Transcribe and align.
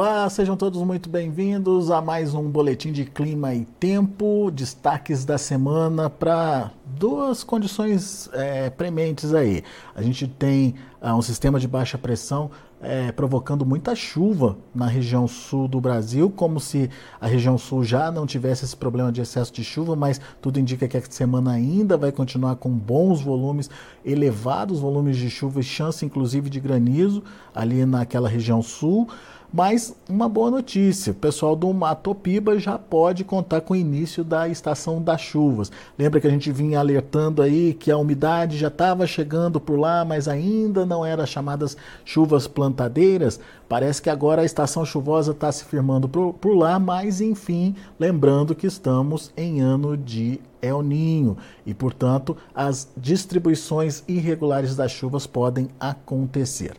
Olá, 0.00 0.30
sejam 0.30 0.56
todos 0.56 0.80
muito 0.80 1.08
bem-vindos 1.08 1.90
a 1.90 2.00
mais 2.00 2.32
um 2.32 2.48
boletim 2.48 2.92
de 2.92 3.04
clima 3.04 3.52
e 3.52 3.64
tempo. 3.64 4.48
Destaques 4.48 5.24
da 5.24 5.36
semana 5.36 6.08
para 6.08 6.70
duas 6.86 7.42
condições 7.42 8.30
é, 8.32 8.70
prementes 8.70 9.34
aí. 9.34 9.64
A 9.96 10.00
gente 10.00 10.28
tem 10.28 10.76
um 11.02 11.22
sistema 11.22 11.60
de 11.60 11.68
baixa 11.68 11.96
pressão 11.96 12.50
é, 12.80 13.10
provocando 13.12 13.64
muita 13.64 13.94
chuva 13.94 14.56
na 14.74 14.86
região 14.86 15.26
sul 15.26 15.68
do 15.68 15.80
Brasil, 15.80 16.30
como 16.30 16.60
se 16.60 16.90
a 17.20 17.26
região 17.26 17.58
sul 17.58 17.84
já 17.84 18.10
não 18.10 18.26
tivesse 18.26 18.64
esse 18.64 18.76
problema 18.76 19.10
de 19.10 19.20
excesso 19.20 19.52
de 19.52 19.64
chuva, 19.64 19.96
mas 19.96 20.20
tudo 20.40 20.60
indica 20.60 20.86
que 20.86 20.96
a 20.96 21.02
semana 21.08 21.52
ainda 21.52 21.96
vai 21.96 22.12
continuar 22.12 22.56
com 22.56 22.70
bons 22.70 23.20
volumes, 23.20 23.70
elevados 24.04 24.80
volumes 24.80 25.16
de 25.16 25.30
chuva 25.30 25.60
e 25.60 25.62
chance 25.62 26.04
inclusive 26.04 26.50
de 26.50 26.60
granizo 26.60 27.22
ali 27.54 27.84
naquela 27.84 28.28
região 28.28 28.62
sul. 28.62 29.08
Mas 29.52 29.96
uma 30.08 30.28
boa 30.28 30.50
notícia: 30.50 31.12
o 31.12 31.14
pessoal 31.14 31.56
do 31.56 31.72
Matopiba 31.72 32.58
já 32.58 32.78
pode 32.78 33.24
contar 33.24 33.62
com 33.62 33.72
o 33.72 33.76
início 33.76 34.22
da 34.22 34.46
estação 34.46 35.02
das 35.02 35.22
chuvas. 35.22 35.72
Lembra 35.98 36.20
que 36.20 36.26
a 36.26 36.30
gente 36.30 36.52
vinha 36.52 36.78
alertando 36.78 37.40
aí 37.40 37.72
que 37.72 37.90
a 37.90 37.96
umidade 37.96 38.58
já 38.58 38.68
estava 38.68 39.06
chegando 39.06 39.58
por 39.58 39.78
lá, 39.78 40.04
mas 40.04 40.28
ainda 40.28 40.84
não 40.88 41.06
eram 41.06 41.24
chamadas 41.26 41.76
chuvas 42.04 42.48
plantadeiras? 42.48 43.38
Parece 43.68 44.02
que 44.02 44.10
agora 44.10 44.42
a 44.42 44.44
estação 44.44 44.84
chuvosa 44.84 45.32
está 45.32 45.52
se 45.52 45.64
firmando 45.64 46.08
por, 46.08 46.32
por 46.34 46.56
lá, 46.56 46.78
mas 46.78 47.20
enfim, 47.20 47.76
lembrando 48.00 48.54
que 48.54 48.66
estamos 48.66 49.32
em 49.36 49.60
ano 49.60 49.96
de 49.96 50.40
El 50.60 50.82
Ninho 50.82 51.36
e, 51.64 51.72
portanto, 51.74 52.36
as 52.54 52.88
distribuições 52.96 54.02
irregulares 54.08 54.74
das 54.74 54.90
chuvas 54.90 55.26
podem 55.26 55.68
acontecer. 55.78 56.72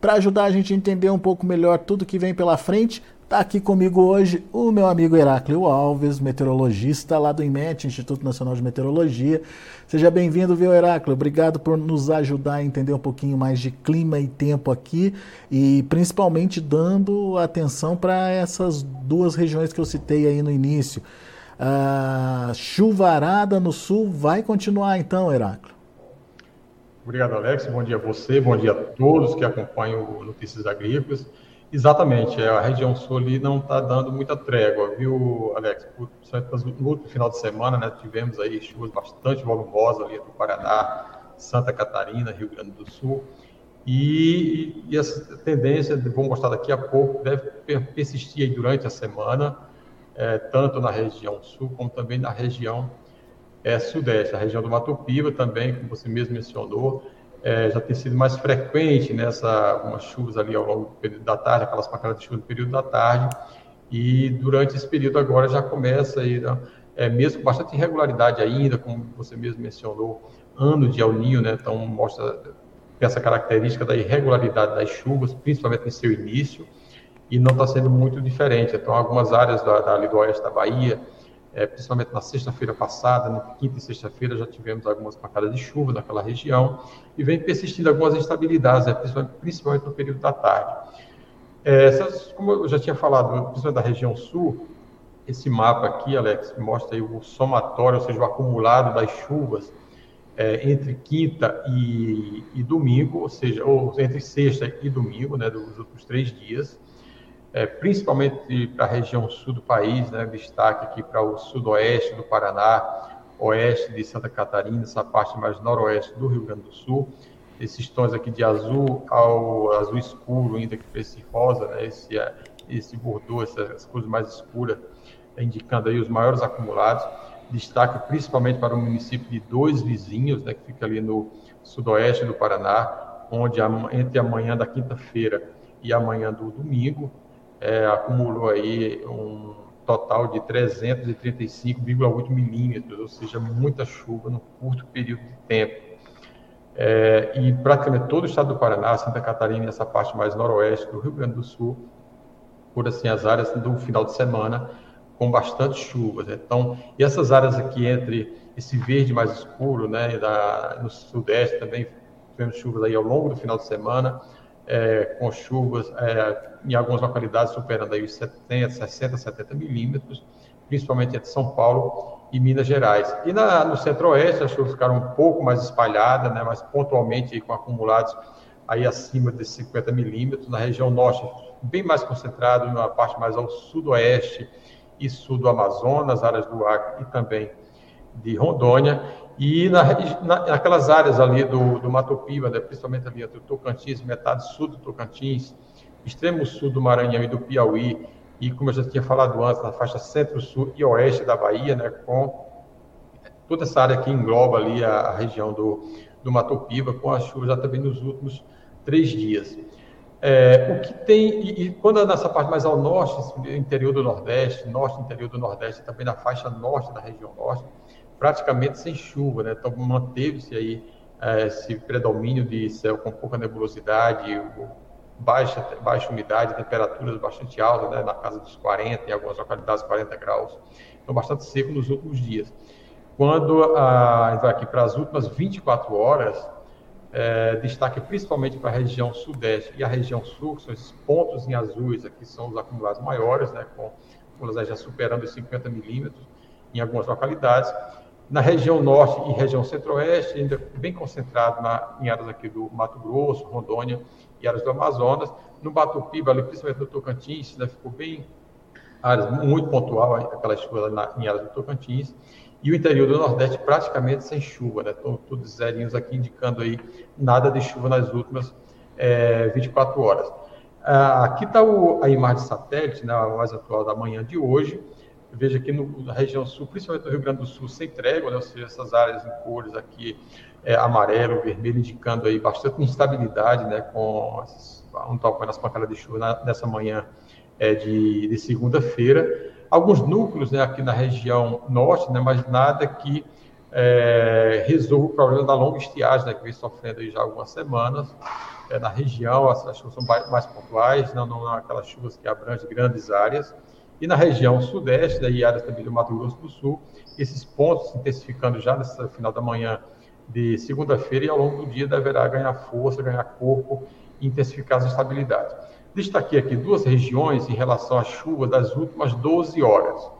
Para 0.00 0.14
ajudar 0.14 0.44
a 0.44 0.50
gente 0.50 0.72
a 0.72 0.76
entender 0.76 1.10
um 1.10 1.18
pouco 1.18 1.46
melhor 1.46 1.78
tudo 1.78 2.04
que 2.04 2.18
vem 2.18 2.34
pela 2.34 2.56
frente, 2.56 3.00
está 3.22 3.38
aqui 3.38 3.60
comigo 3.60 4.02
hoje 4.02 4.44
o 4.52 4.70
meu 4.70 4.86
amigo 4.86 5.16
Heráclio 5.16 5.64
Alves, 5.64 6.20
meteorologista 6.20 7.18
lá 7.18 7.32
do 7.32 7.42
IMET, 7.42 7.86
Instituto 7.86 8.24
Nacional 8.24 8.54
de 8.54 8.62
Meteorologia. 8.62 9.40
Seja 9.92 10.10
bem-vindo, 10.10 10.56
viu, 10.56 10.72
Heráclio? 10.72 11.12
Obrigado 11.12 11.60
por 11.60 11.76
nos 11.76 12.08
ajudar 12.08 12.54
a 12.54 12.64
entender 12.64 12.94
um 12.94 12.98
pouquinho 12.98 13.36
mais 13.36 13.60
de 13.60 13.70
clima 13.70 14.18
e 14.18 14.26
tempo 14.26 14.70
aqui 14.70 15.12
e 15.50 15.82
principalmente 15.82 16.62
dando 16.62 17.36
atenção 17.36 17.94
para 17.94 18.30
essas 18.30 18.82
duas 18.82 19.34
regiões 19.34 19.70
que 19.70 19.78
eu 19.78 19.84
citei 19.84 20.26
aí 20.26 20.40
no 20.40 20.50
início. 20.50 21.02
A 21.60 22.52
chuvarada 22.54 23.60
no 23.60 23.70
sul 23.70 24.10
vai 24.10 24.42
continuar 24.42 24.98
então, 24.98 25.30
Heráclio? 25.30 25.74
Obrigado, 27.04 27.34
Alex. 27.34 27.66
Bom 27.66 27.84
dia 27.84 27.96
a 27.96 27.98
você, 27.98 28.40
bom 28.40 28.56
dia 28.56 28.72
a 28.72 28.74
todos 28.74 29.34
que 29.34 29.44
acompanham 29.44 30.24
Notícias 30.24 30.64
Agrícolas. 30.64 31.26
Exatamente, 31.72 32.38
é, 32.38 32.50
a 32.50 32.60
região 32.60 32.94
sul 32.94 33.16
ali 33.16 33.38
não 33.38 33.58
está 33.58 33.80
dando 33.80 34.12
muita 34.12 34.36
trégua, 34.36 34.94
viu, 34.94 35.54
Alex? 35.56 35.88
No 35.98 36.88
último 36.88 37.08
final 37.08 37.30
de 37.30 37.38
semana, 37.38 37.78
né, 37.78 37.90
tivemos 37.98 38.38
aí 38.38 38.60
chuvas 38.60 38.90
bastante 38.90 39.42
volumosas 39.42 40.06
ali 40.06 40.18
do 40.18 40.30
Paraná, 40.36 41.32
Santa 41.38 41.72
Catarina, 41.72 42.30
Rio 42.30 42.50
Grande 42.50 42.72
do 42.72 42.90
Sul. 42.90 43.24
E, 43.86 44.84
e 44.86 44.98
essa 44.98 45.38
tendência, 45.38 45.96
vou 45.96 46.26
mostrar 46.26 46.50
daqui 46.50 46.70
a 46.70 46.76
pouco, 46.76 47.24
deve 47.24 47.50
persistir 47.94 48.54
durante 48.54 48.86
a 48.86 48.90
semana, 48.90 49.56
é, 50.14 50.36
tanto 50.36 50.78
na 50.78 50.90
região 50.90 51.42
sul 51.42 51.70
como 51.70 51.88
também 51.88 52.18
na 52.18 52.30
região 52.30 52.90
é, 53.64 53.78
sudeste, 53.78 54.36
a 54.36 54.38
região 54.38 54.62
do 54.62 54.68
Mato 54.68 54.94
Piba 54.94 55.32
também, 55.32 55.74
como 55.74 55.88
você 55.88 56.06
mesmo 56.06 56.34
mencionou, 56.34 57.10
é, 57.42 57.70
já 57.70 57.80
tem 57.80 57.94
sido 57.94 58.16
mais 58.16 58.36
frequente 58.36 59.12
nessa 59.12 59.72
algumas 59.72 60.04
chuvas 60.04 60.36
ali 60.36 60.54
ao 60.54 60.64
longo 60.64 60.84
do 60.90 60.96
período 61.00 61.24
da 61.24 61.36
tarde, 61.36 61.64
aquelas 61.64 61.88
pancadas 61.88 62.18
de 62.18 62.24
chuva 62.24 62.36
no 62.36 62.42
período 62.42 62.70
da 62.70 62.82
tarde, 62.82 63.36
e 63.90 64.30
durante 64.30 64.76
esse 64.76 64.86
período 64.86 65.18
agora 65.18 65.48
já 65.48 65.60
começa 65.60 66.20
aí, 66.20 66.40
né, 66.40 66.56
é, 66.96 67.08
mesmo 67.08 67.42
bastante 67.42 67.74
irregularidade 67.74 68.40
ainda, 68.40 68.78
como 68.78 69.06
você 69.16 69.36
mesmo 69.36 69.60
mencionou, 69.60 70.30
ano 70.56 70.88
de 70.88 71.00
El 71.00 71.12
Ninho, 71.12 71.42
né, 71.42 71.56
então 71.60 71.76
mostra 71.78 72.40
essa 73.00 73.20
característica 73.20 73.84
da 73.84 73.96
irregularidade 73.96 74.76
das 74.76 74.90
chuvas, 74.90 75.34
principalmente 75.34 75.86
em 75.86 75.90
seu 75.90 76.12
início, 76.12 76.66
e 77.30 77.38
não 77.38 77.52
está 77.52 77.66
sendo 77.66 77.90
muito 77.90 78.20
diferente. 78.20 78.76
Então, 78.76 78.94
algumas 78.94 79.32
áreas 79.32 79.62
da, 79.62 79.80
da, 79.80 79.96
do 80.06 80.18
oeste 80.18 80.42
da 80.42 80.50
Bahia, 80.50 81.00
é, 81.54 81.66
principalmente 81.66 82.12
na 82.12 82.20
sexta-feira 82.20 82.72
passada, 82.72 83.28
na 83.28 83.40
quinta 83.40 83.78
e 83.78 83.80
sexta-feira, 83.80 84.36
já 84.36 84.46
tivemos 84.46 84.86
algumas 84.86 85.14
pancadas 85.14 85.54
de 85.54 85.60
chuva 85.60 85.92
naquela 85.92 86.22
região 86.22 86.80
e 87.16 87.22
vem 87.22 87.38
persistindo 87.38 87.88
algumas 87.88 88.14
instabilidades, 88.14 88.86
né, 88.86 88.94
principalmente, 88.94 89.32
principalmente, 89.40 89.84
no 89.84 89.92
período 89.92 90.20
da 90.20 90.32
tarde. 90.32 90.90
É, 91.64 91.84
essas, 91.84 92.32
como 92.32 92.52
eu 92.52 92.68
já 92.68 92.78
tinha 92.78 92.94
falado, 92.94 93.28
principalmente 93.50 93.74
da 93.74 93.80
região 93.80 94.16
sul, 94.16 94.66
esse 95.28 95.48
mapa 95.48 95.86
aqui, 95.86 96.16
Alex, 96.16 96.54
mostra 96.58 97.02
o 97.02 97.22
somatório, 97.22 98.00
ou 98.00 98.04
seja, 98.04 98.18
o 98.18 98.24
acumulado 98.24 98.94
das 98.94 99.10
chuvas 99.10 99.72
é, 100.36 100.68
entre 100.68 100.94
quinta 100.94 101.62
e, 101.68 102.42
e, 102.54 102.62
domingo, 102.62 103.18
ou 103.18 103.28
seja, 103.28 103.64
ou 103.64 103.94
entre 104.00 104.20
sexta 104.20 104.74
e 104.82 104.88
domingo, 104.88 105.36
né, 105.36 105.50
dos 105.50 105.78
últimos 105.78 106.04
três 106.04 106.32
dias 106.32 106.80
é, 107.52 107.66
principalmente 107.66 108.66
para 108.68 108.86
a 108.86 108.88
região 108.88 109.28
sul 109.28 109.52
do 109.52 109.62
país, 109.62 110.10
né, 110.10 110.24
destaque 110.24 110.86
aqui 110.86 111.02
para 111.02 111.20
o 111.20 111.36
sudoeste 111.36 112.14
do 112.14 112.22
Paraná, 112.22 113.20
oeste 113.38 113.92
de 113.92 114.04
Santa 114.04 114.28
Catarina, 114.28 114.82
essa 114.82 115.04
parte 115.04 115.38
mais 115.38 115.60
noroeste 115.60 116.14
do 116.14 116.28
Rio 116.28 116.46
Grande 116.46 116.62
do 116.62 116.72
Sul, 116.72 117.08
esses 117.60 117.88
tons 117.88 118.14
aqui 118.14 118.30
de 118.30 118.42
azul 118.42 119.04
ao 119.10 119.72
azul 119.72 119.98
escuro, 119.98 120.56
ainda 120.56 120.76
que 120.76 120.84
esse 120.94 121.24
rosa, 121.32 121.66
né, 121.68 121.84
esse, 121.84 122.18
é, 122.18 122.34
esse 122.68 122.96
bordô, 122.96 123.42
essas 123.42 123.84
cores 123.84 124.06
mais 124.06 124.28
escuras, 124.28 124.78
indicando 125.36 125.88
aí 125.88 125.98
os 125.98 126.08
maiores 126.08 126.40
acumulados, 126.40 127.04
destaque 127.50 128.08
principalmente 128.08 128.58
para 128.58 128.74
o 128.74 128.78
município 128.78 129.28
de 129.28 129.40
Dois 129.40 129.82
Vizinhos, 129.82 130.42
né, 130.42 130.54
que 130.54 130.64
fica 130.64 130.86
ali 130.86 131.00
no 131.00 131.30
sudoeste 131.62 132.24
do 132.24 132.32
Paraná, 132.32 133.26
onde 133.30 133.60
entre 133.92 134.18
a 134.18 134.22
manhã 134.22 134.56
da 134.56 134.66
quinta-feira 134.66 135.50
e 135.82 135.92
a 135.92 136.00
manhã 136.00 136.32
do 136.32 136.50
domingo, 136.50 137.10
é, 137.62 137.86
acumulou 137.86 138.50
aí 138.50 139.00
um 139.06 139.54
total 139.86 140.28
de 140.28 140.40
335,8 140.40 142.28
milímetros, 142.28 142.98
ou 142.98 143.08
seja, 143.08 143.38
muita 143.38 143.84
chuva 143.84 144.28
num 144.28 144.40
curto 144.60 144.84
período 144.86 145.20
de 145.20 145.36
tempo. 145.46 145.80
É, 146.74 147.32
e 147.36 147.52
praticamente 147.52 148.08
todo 148.08 148.24
o 148.24 148.26
estado 148.26 148.54
do 148.54 148.58
Paraná, 148.58 148.96
Santa 148.98 149.20
Catarina 149.20 149.66
e 149.66 149.68
essa 149.68 149.86
parte 149.86 150.16
mais 150.16 150.34
noroeste 150.34 150.90
do 150.90 150.98
Rio 150.98 151.12
Grande 151.12 151.34
do 151.34 151.44
Sul, 151.44 151.88
por 152.74 152.88
assim 152.88 153.08
as 153.08 153.24
áreas 153.26 153.52
do 153.52 153.78
final 153.78 154.04
de 154.04 154.12
semana 154.12 154.70
com 155.18 155.30
bastante 155.30 155.78
chuvas. 155.78 156.28
Então, 156.28 156.76
e 156.98 157.04
essas 157.04 157.30
áreas 157.30 157.56
aqui 157.56 157.86
entre 157.86 158.36
esse 158.56 158.76
verde 158.76 159.12
mais 159.12 159.30
escuro, 159.30 159.88
né, 159.88 160.18
da, 160.18 160.80
no 160.82 160.90
sudeste 160.90 161.58
também 161.58 161.86
tivemos 162.32 162.56
chuvas 162.56 162.82
aí 162.84 162.94
ao 162.94 163.02
longo 163.02 163.28
do 163.28 163.36
final 163.36 163.56
de 163.56 163.66
semana, 163.66 164.20
é, 164.66 165.16
com 165.18 165.30
chuvas 165.32 165.90
é, 165.98 166.52
em 166.64 166.74
algumas 166.74 167.00
localidades 167.00 167.52
superando 167.52 167.94
aí 167.94 168.02
os 168.02 168.14
70, 168.14 168.70
60, 168.70 169.16
70 169.16 169.54
milímetros, 169.54 170.24
principalmente 170.68 171.16
entre 171.16 171.28
São 171.28 171.50
Paulo 171.50 172.20
e 172.32 172.40
Minas 172.40 172.66
Gerais. 172.66 173.14
E 173.24 173.32
na, 173.32 173.64
no 173.64 173.76
centro-oeste 173.76 174.44
as 174.44 174.50
chuvas 174.52 174.72
ficaram 174.72 174.96
um 174.96 175.10
pouco 175.10 175.42
mais 175.42 175.62
espalhadas, 175.62 176.32
né, 176.32 176.42
mas 176.44 176.62
pontualmente 176.62 177.40
com 177.40 177.52
acumulados 177.52 178.16
aí 178.66 178.86
acima 178.86 179.30
de 179.30 179.44
50 179.44 179.92
milímetros. 179.92 180.48
Na 180.48 180.58
região 180.58 180.90
norte, 180.90 181.22
bem 181.62 181.82
mais 181.82 182.02
concentrado, 182.02 182.72
na 182.72 182.88
parte 182.88 183.18
mais 183.20 183.36
ao 183.36 183.48
sudoeste 183.50 184.48
e 184.98 185.10
sul 185.10 185.36
do 185.36 185.48
Amazonas, 185.48 186.22
áreas 186.22 186.46
do 186.46 186.66
Acre 186.66 187.02
e 187.02 187.06
também 187.06 187.50
de 188.14 188.36
Rondônia. 188.36 189.02
E 189.38 189.68
na, 189.68 189.82
na, 190.22 190.46
naquelas 190.46 190.90
áreas 190.90 191.18
ali 191.18 191.44
do, 191.44 191.78
do 191.78 191.90
Mato 191.90 192.16
Piba, 192.18 192.50
né, 192.50 192.60
principalmente 192.60 193.08
ali 193.08 193.22
entre 193.22 193.38
o 193.38 193.40
Tocantins, 193.40 194.02
metade 194.02 194.46
sul 194.54 194.68
do 194.68 194.76
Tocantins, 194.76 195.54
extremo 196.04 196.44
sul 196.44 196.70
do 196.70 196.80
Maranhão 196.80 197.22
e 197.22 197.26
do 197.26 197.38
Piauí, 197.38 198.06
e 198.40 198.50
como 198.50 198.70
eu 198.70 198.74
já 198.74 198.84
tinha 198.84 199.02
falado 199.02 199.42
antes, 199.42 199.62
na 199.62 199.72
faixa 199.72 199.98
centro-sul 199.98 200.72
e 200.76 200.84
oeste 200.84 201.24
da 201.24 201.36
Bahia, 201.36 201.76
né, 201.76 201.90
com 201.90 202.46
toda 203.48 203.64
essa 203.64 203.80
área 203.80 203.98
que 203.98 204.10
engloba 204.10 204.58
ali 204.58 204.84
a, 204.84 204.90
a 204.90 205.16
região 205.16 205.52
do, 205.52 205.88
do 206.22 206.30
Mato 206.30 206.56
Piba, 206.60 206.92
com 206.92 207.10
as 207.10 207.24
chuvas 207.24 207.48
já 207.48 207.56
também 207.56 207.80
nos 207.80 208.02
últimos 208.02 208.44
três 208.84 209.08
dias. 209.08 209.58
É, 210.20 210.78
o 210.78 210.80
que 210.86 210.94
tem, 211.04 211.40
e, 211.40 211.62
e, 211.62 211.70
quando 211.72 211.98
é 211.98 212.06
nessa 212.06 212.28
parte 212.28 212.48
mais 212.48 212.64
ao 212.64 212.76
norte, 212.76 213.50
interior 213.50 213.92
do 213.92 214.04
Nordeste, 214.04 214.68
norte, 214.68 215.00
interior 215.00 215.28
do 215.28 215.36
Nordeste, 215.36 215.82
também 215.82 216.06
na 216.06 216.14
faixa 216.14 216.48
norte 216.48 216.92
da 216.92 217.00
região 217.00 217.32
norte, 217.36 217.64
praticamente 218.22 218.78
sem 218.78 218.94
chuva, 218.94 219.42
né? 219.42 219.56
Então 219.58 219.74
manteve-se 219.76 220.54
aí 220.54 220.88
é, 221.20 221.48
esse 221.48 221.74
predomínio 221.74 222.44
de 222.44 222.70
céu 222.70 222.96
com 222.96 223.10
pouca 223.10 223.36
nebulosidade, 223.36 224.40
baixa, 225.18 225.60
baixa 225.82 226.08
umidade, 226.08 226.54
temperaturas 226.54 227.18
bastante 227.18 227.60
altas, 227.60 227.90
né? 227.90 228.00
na 228.04 228.14
casa 228.14 228.38
dos 228.38 228.54
40, 228.54 229.10
em 229.10 229.12
algumas 229.12 229.36
localidades 229.36 229.82
40 229.82 230.16
graus. 230.18 230.56
Então 231.02 231.12
bastante 231.12 231.44
seco 231.44 231.72
nos 231.72 231.90
últimos 231.90 232.20
dias. 232.20 232.54
Quando 233.16 233.64
a, 233.74 234.28
a 234.28 234.50
aqui 234.50 234.66
para 234.66 234.84
as 234.84 234.96
últimas 234.96 235.26
24 235.26 235.92
horas, 235.92 236.48
é, 237.12 237.56
destaque 237.56 238.00
principalmente 238.02 238.56
para 238.56 238.70
a 238.70 238.72
região 238.72 239.12
sudeste 239.12 239.74
e 239.76 239.82
a 239.82 239.88
região 239.88 240.24
sul, 240.24 240.54
que 240.54 240.62
são 240.62 240.72
esses 240.72 240.92
pontos 241.04 241.48
em 241.48 241.54
azuis, 241.54 242.04
aqui 242.04 242.24
são 242.24 242.50
os 242.50 242.56
acumulados 242.56 243.02
maiores, 243.02 243.50
né, 243.50 243.66
com 243.74 243.90
acumulados 244.36 244.68
já 244.68 244.76
superando 244.76 245.24
os 245.24 245.32
50 245.32 245.68
milímetros 245.68 246.24
em 246.72 246.78
algumas 246.78 247.08
localidades. 247.08 247.72
Na 248.30 248.40
região 248.40 248.82
norte 248.82 249.30
e 249.30 249.32
região 249.34 249.62
centro-oeste, 249.62 250.38
ainda 250.38 250.58
bem 250.76 250.92
concentrado 250.92 251.60
na, 251.62 251.96
em 252.00 252.08
áreas 252.08 252.28
aqui 252.28 252.48
do 252.48 252.70
Mato 252.72 252.98
Grosso, 252.98 253.44
Rondônia 253.44 254.00
e 254.40 254.48
áreas 254.48 254.62
do 254.62 254.70
Amazonas. 254.70 255.32
No 255.62 255.70
Batupiba, 255.70 256.30
ali, 256.30 256.42
principalmente 256.42 256.80
no 256.80 256.86
Tocantins, 256.86 257.52
ainda 257.52 257.68
ficou 257.68 257.90
bem 257.90 258.24
áreas 259.02 259.30
muito 259.42 259.68
pontual, 259.68 260.14
aquela 260.14 260.56
chuva 260.56 260.88
na, 260.88 261.12
em 261.18 261.28
áreas 261.28 261.44
do 261.44 261.50
Tocantins. 261.50 262.14
E 262.62 262.70
o 262.70 262.74
interior 262.74 263.08
do 263.08 263.18
Nordeste 263.18 263.58
praticamente 263.58 264.24
sem 264.24 264.40
chuva, 264.40 264.82
né? 264.84 264.92
Estão 264.92 265.16
todos 265.16 265.56
zerinhos 265.56 265.94
aqui 265.94 266.16
indicando 266.16 266.62
aí 266.62 266.78
nada 267.18 267.50
de 267.50 267.60
chuva 267.60 267.88
nas 267.88 268.12
últimas 268.14 268.54
é, 268.96 269.48
24 269.48 270.00
horas. 270.00 270.32
Ah, 270.84 271.24
aqui 271.24 271.44
está 271.44 271.60
a 272.02 272.08
imagem 272.08 272.42
de 272.42 272.48
satélite, 272.48 273.06
né, 273.06 273.12
a 273.12 273.28
mais 273.28 273.52
atual 273.52 273.84
da 273.84 273.94
manhã 273.94 274.24
de 274.24 274.36
hoje. 274.38 274.80
Veja 275.32 275.58
aqui 275.58 275.72
no, 275.72 276.02
na 276.04 276.12
região 276.12 276.44
sul, 276.44 276.66
principalmente 276.66 277.04
no 277.04 277.10
Rio 277.10 277.20
Grande 277.20 277.40
do 277.40 277.46
Sul, 277.46 277.68
sem 277.68 277.88
trégua, 277.88 278.30
né, 278.30 278.36
ou 278.36 278.42
seja, 278.42 278.66
essas 278.66 278.92
áreas 278.92 279.24
em 279.24 279.30
cores 279.42 279.74
aqui, 279.74 280.18
é, 280.64 280.74
amarelo, 280.74 281.40
vermelho, 281.40 281.78
indicando 281.78 282.28
aí 282.28 282.38
bastante 282.38 282.82
instabilidade, 282.82 283.64
né, 283.64 283.80
com 283.80 284.44
um 285.08 285.16
toque 285.16 285.46
nas 285.46 285.56
pancadas 285.56 285.88
de 285.88 285.96
chuva 285.96 286.18
na, 286.18 286.44
nessa 286.44 286.66
manhã 286.66 287.06
é, 287.58 287.74
de, 287.74 288.28
de 288.28 288.38
segunda-feira. 288.38 289.52
Alguns 289.70 290.00
núcleos 290.06 290.50
né, 290.50 290.60
aqui 290.60 290.82
na 290.82 290.92
região 290.92 291.62
norte, 291.68 292.12
né, 292.12 292.20
mas 292.20 292.46
nada 292.46 292.86
que 292.86 293.24
é, 293.72 294.64
resolva 294.68 295.06
o 295.06 295.08
problema 295.08 295.44
da 295.44 295.54
longa 295.54 295.78
estiagem, 295.78 296.26
né, 296.26 296.34
que 296.34 296.42
vem 296.42 296.52
sofrendo 296.52 297.00
aí 297.00 297.10
já 297.10 297.20
algumas 297.20 297.50
semanas. 297.50 298.14
É, 298.70 298.78
na 298.78 298.88
região, 298.88 299.48
as, 299.48 299.76
chuvas 299.78 299.94
são 299.94 300.04
mais 300.30 300.46
pontuais, 300.46 301.12
não, 301.14 301.26
não 301.26 301.48
aquelas 301.48 301.86
chuvas 301.86 302.16
que 302.16 302.28
abrangem 302.28 302.68
grandes 302.68 303.10
áreas. 303.10 303.54
E 304.02 304.06
na 304.08 304.16
região 304.16 304.60
sudeste, 304.60 305.24
e 305.24 305.44
áreas 305.44 305.62
também 305.62 305.84
do 305.84 305.92
Mato 305.92 306.12
Grosso 306.18 306.36
do 306.38 306.48
Sul, 306.48 306.82
esses 307.16 307.44
pontos 307.44 307.94
intensificando 307.94 308.58
já 308.58 308.76
nesse 308.76 309.08
final 309.10 309.30
da 309.30 309.40
manhã 309.40 309.78
de 310.28 310.58
segunda-feira 310.58 311.26
e 311.26 311.28
ao 311.28 311.38
longo 311.38 311.58
do 311.58 311.70
dia 311.70 311.86
deverá 311.86 312.26
ganhar 312.26 312.52
força, 312.52 313.00
ganhar 313.00 313.22
corpo 313.22 313.86
e 314.20 314.26
intensificar 314.26 314.78
as 314.78 314.86
estabilidades. 314.86 315.54
Destaquei 315.94 316.40
aqui 316.40 316.56
duas 316.56 316.84
regiões 316.84 317.48
em 317.48 317.54
relação 317.54 317.96
à 317.96 318.02
chuva 318.02 318.48
das 318.48 318.74
últimas 318.74 319.14
12 319.14 319.62
horas. 319.62 320.10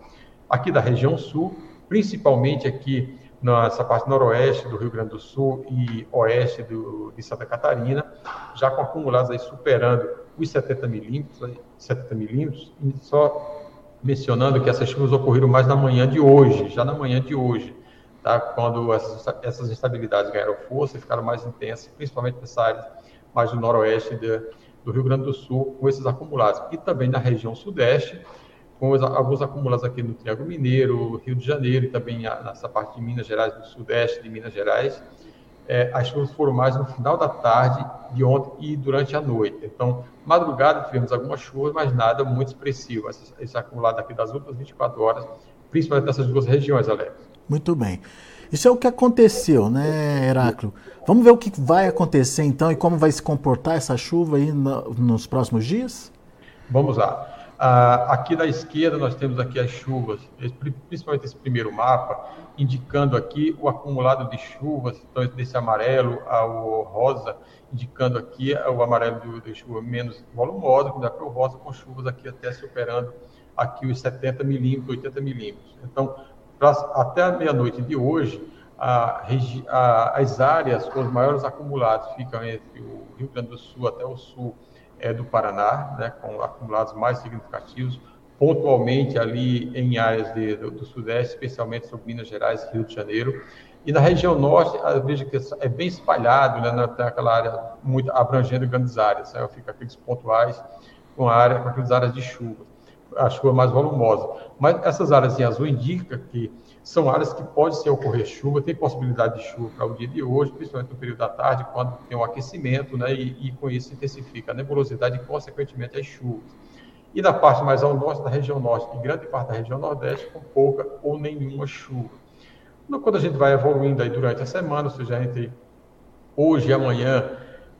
Aqui 0.48 0.70
da 0.70 0.78
região 0.78 1.18
sul, 1.18 1.52
principalmente 1.88 2.68
aqui 2.68 3.18
nessa 3.42 3.82
parte 3.82 4.08
noroeste 4.08 4.68
do 4.68 4.76
Rio 4.76 4.92
Grande 4.92 5.10
do 5.10 5.18
Sul 5.18 5.66
e 5.68 6.06
oeste 6.12 6.62
do, 6.62 7.12
de 7.16 7.22
Santa 7.24 7.44
Catarina, 7.44 8.06
já 8.54 8.70
com 8.70 8.80
acumulados 8.80 9.32
aí 9.32 9.40
superando 9.40 10.08
os 10.38 10.48
70 10.48 10.86
milímetros, 10.86 11.58
70 11.76 12.14
milímetros, 12.14 12.72
só 13.00 13.61
mencionando 14.02 14.60
que 14.60 14.68
essas 14.68 14.88
chuvas 14.88 15.12
ocorreram 15.12 15.48
mais 15.48 15.66
na 15.66 15.76
manhã 15.76 16.08
de 16.08 16.18
hoje, 16.18 16.68
já 16.70 16.84
na 16.84 16.92
manhã 16.92 17.20
de 17.20 17.34
hoje, 17.34 17.74
tá? 18.22 18.40
quando 18.40 18.92
essas, 18.92 19.24
essas 19.42 19.70
instabilidades 19.70 20.32
ganharam 20.32 20.56
força 20.68 20.96
e 20.96 21.00
ficaram 21.00 21.22
mais 21.22 21.46
intensas, 21.46 21.88
principalmente 21.96 22.38
nessa 22.40 22.62
área 22.62 22.86
mais 23.34 23.50
do 23.50 23.60
noroeste 23.60 24.16
de, 24.16 24.40
do 24.84 24.92
Rio 24.92 25.04
Grande 25.04 25.24
do 25.24 25.32
Sul 25.32 25.76
com 25.78 25.88
esses 25.88 26.04
acumulados. 26.04 26.60
E 26.72 26.76
também 26.76 27.08
na 27.08 27.18
região 27.18 27.54
sudeste, 27.54 28.20
com 28.78 28.90
os, 28.90 29.02
alguns 29.02 29.40
acumulados 29.40 29.84
aqui 29.84 30.02
no 30.02 30.14
Triângulo 30.14 30.48
Mineiro, 30.48 31.16
Rio 31.24 31.36
de 31.36 31.46
Janeiro 31.46 31.86
e 31.86 31.88
também 31.88 32.18
nessa 32.18 32.68
parte 32.68 32.96
de 32.96 33.00
Minas 33.00 33.26
Gerais, 33.26 33.54
do 33.54 33.64
sudeste 33.66 34.22
de 34.22 34.28
Minas 34.28 34.52
Gerais. 34.52 35.02
É, 35.74 35.90
as 35.94 36.08
chuvas 36.08 36.30
foram 36.32 36.52
mais 36.52 36.76
no 36.76 36.84
final 36.84 37.16
da 37.16 37.30
tarde 37.30 37.82
de 38.12 38.22
ontem 38.22 38.52
e 38.60 38.76
durante 38.76 39.16
a 39.16 39.22
noite. 39.22 39.56
Então, 39.62 40.04
madrugada 40.26 40.82
tivemos 40.82 41.10
algumas 41.10 41.40
chuvas, 41.40 41.72
mas 41.72 41.94
nada 41.94 42.22
muito 42.24 42.48
expressivo. 42.48 43.08
Esse, 43.08 43.32
esse 43.40 43.56
acumulado 43.56 43.98
aqui 43.98 44.12
das 44.12 44.30
últimas 44.34 44.54
24 44.58 45.02
horas, 45.02 45.26
principalmente 45.70 46.04
nessas 46.04 46.26
duas 46.26 46.44
regiões, 46.44 46.90
Alex. 46.90 47.12
Muito 47.48 47.74
bem. 47.74 48.02
Isso 48.52 48.68
é 48.68 48.70
o 48.70 48.76
que 48.76 48.86
aconteceu, 48.86 49.70
né, 49.70 50.28
Heráclio? 50.28 50.74
Vamos 51.06 51.24
ver 51.24 51.30
o 51.30 51.38
que 51.38 51.50
vai 51.58 51.88
acontecer 51.88 52.44
então 52.44 52.70
e 52.70 52.76
como 52.76 52.98
vai 52.98 53.10
se 53.10 53.22
comportar 53.22 53.74
essa 53.74 53.96
chuva 53.96 54.36
aí 54.36 54.52
no, 54.52 54.90
nos 54.92 55.26
próximos 55.26 55.64
dias? 55.64 56.12
Vamos 56.68 56.98
lá. 56.98 57.31
Ah, 57.64 58.14
aqui 58.14 58.34
da 58.34 58.44
esquerda 58.44 58.98
nós 58.98 59.14
temos 59.14 59.38
aqui 59.38 59.60
as 59.60 59.70
chuvas, 59.70 60.18
principalmente 60.88 61.26
esse 61.26 61.36
primeiro 61.36 61.70
mapa, 61.72 62.28
indicando 62.58 63.16
aqui 63.16 63.56
o 63.60 63.68
acumulado 63.68 64.28
de 64.28 64.36
chuvas, 64.36 65.00
então 65.08 65.24
desse 65.28 65.56
amarelo 65.56 66.20
ao 66.26 66.82
rosa, 66.82 67.36
indicando 67.72 68.18
aqui 68.18 68.52
o 68.52 68.82
amarelo 68.82 69.20
do, 69.20 69.40
de 69.40 69.54
chuva 69.54 69.80
menos 69.80 70.24
volumosa, 70.34 70.90
que 70.90 71.00
dá 71.00 71.08
para 71.08 71.24
o 71.24 71.28
rosa, 71.28 71.56
com 71.56 71.72
chuvas 71.72 72.04
aqui 72.04 72.28
até 72.28 72.50
superando 72.50 73.14
aqui 73.56 73.86
os 73.86 74.00
70 74.00 74.42
milímetros, 74.42 74.96
80 74.96 75.20
milímetros. 75.20 75.78
Então, 75.84 76.16
pra, 76.58 76.70
até 76.96 77.22
a 77.22 77.30
meia-noite 77.30 77.80
de 77.80 77.94
hoje, 77.94 78.44
a, 78.76 79.24
a, 79.68 80.20
as 80.20 80.40
áreas 80.40 80.88
com 80.88 80.98
os 80.98 81.12
maiores 81.12 81.44
acumulados 81.44 82.10
ficam 82.16 82.42
entre 82.42 82.80
o 82.80 83.06
Rio 83.16 83.28
Grande 83.28 83.50
do 83.50 83.58
Sul 83.58 83.86
até 83.86 84.04
o 84.04 84.16
sul 84.16 84.52
é, 85.02 85.12
do 85.12 85.24
Paraná, 85.24 85.96
né, 85.98 86.12
com 86.20 86.40
acumulados 86.40 86.94
mais 86.94 87.18
significativos, 87.18 88.00
pontualmente 88.38 89.18
ali 89.18 89.76
em 89.78 89.98
áreas 89.98 90.32
de, 90.32 90.56
do, 90.56 90.70
do, 90.70 90.84
Sudeste, 90.86 91.34
especialmente 91.34 91.86
sobre 91.86 92.06
Minas 92.06 92.28
Gerais 92.28 92.64
e 92.64 92.72
Rio 92.72 92.84
de 92.84 92.94
Janeiro. 92.94 93.44
E 93.84 93.92
na 93.92 94.00
região 94.00 94.38
Norte, 94.38 94.78
veja 95.04 95.24
que 95.24 95.36
é 95.60 95.68
bem 95.68 95.88
espalhado, 95.88 96.60
né, 96.60 96.86
tem 96.96 97.04
aquela 97.04 97.34
área 97.34 97.60
muito 97.82 98.10
abrangendo 98.12 98.66
grandes 98.66 98.96
áreas, 98.96 99.32
né, 99.34 99.46
fica 99.48 99.72
aqueles 99.72 99.96
pontuais 99.96 100.62
com, 101.16 101.28
a 101.28 101.34
área, 101.34 101.60
com 101.60 101.68
aquelas 101.68 101.92
áreas 101.92 102.14
de 102.14 102.22
chuva 102.22 102.72
a 103.16 103.28
chuva 103.28 103.52
mais 103.52 103.70
volumosa. 103.70 104.28
Mas 104.58 104.84
essas 104.84 105.12
áreas 105.12 105.38
em 105.38 105.44
azul 105.44 105.66
indicam 105.66 106.18
que 106.30 106.50
são 106.82 107.08
áreas 107.08 107.32
que 107.32 107.42
pode 107.42 107.80
ser 107.80 107.90
ocorrer 107.90 108.26
chuva, 108.26 108.60
tem 108.60 108.74
possibilidade 108.74 109.38
de 109.38 109.44
chuva 109.44 109.70
para 109.76 109.86
o 109.86 109.94
dia 109.94 110.08
de 110.08 110.22
hoje, 110.22 110.52
principalmente 110.52 110.90
no 110.90 110.96
período 110.96 111.18
da 111.18 111.28
tarde, 111.28 111.64
quando 111.72 111.96
tem 112.08 112.18
um 112.18 112.24
aquecimento, 112.24 112.96
né, 112.96 113.14
e, 113.14 113.48
e 113.48 113.52
com 113.52 113.70
isso 113.70 113.92
intensifica 113.92 114.50
a 114.50 114.54
nebulosidade 114.54 115.16
e, 115.16 115.20
consequentemente, 115.20 115.98
as 115.98 116.06
chuvas. 116.06 116.56
E 117.14 117.22
na 117.22 117.32
parte 117.32 117.62
mais 117.62 117.82
ao 117.82 117.94
norte, 117.94 118.22
da 118.22 118.30
região 118.30 118.58
norte 118.58 118.96
e 118.96 119.00
grande 119.00 119.26
parte 119.26 119.48
da 119.48 119.54
região 119.54 119.78
nordeste, 119.78 120.26
com 120.32 120.40
pouca 120.40 120.86
ou 121.02 121.18
nenhuma 121.18 121.66
chuva. 121.66 122.10
Quando 122.88 123.16
a 123.16 123.20
gente 123.20 123.36
vai 123.36 123.52
evoluindo 123.52 124.02
aí 124.02 124.10
durante 124.10 124.42
a 124.42 124.46
semana, 124.46 124.88
ou 124.88 124.90
seja, 124.90 125.22
entre 125.22 125.52
hoje 126.36 126.68
e 126.70 126.72
amanhã, 126.72 127.30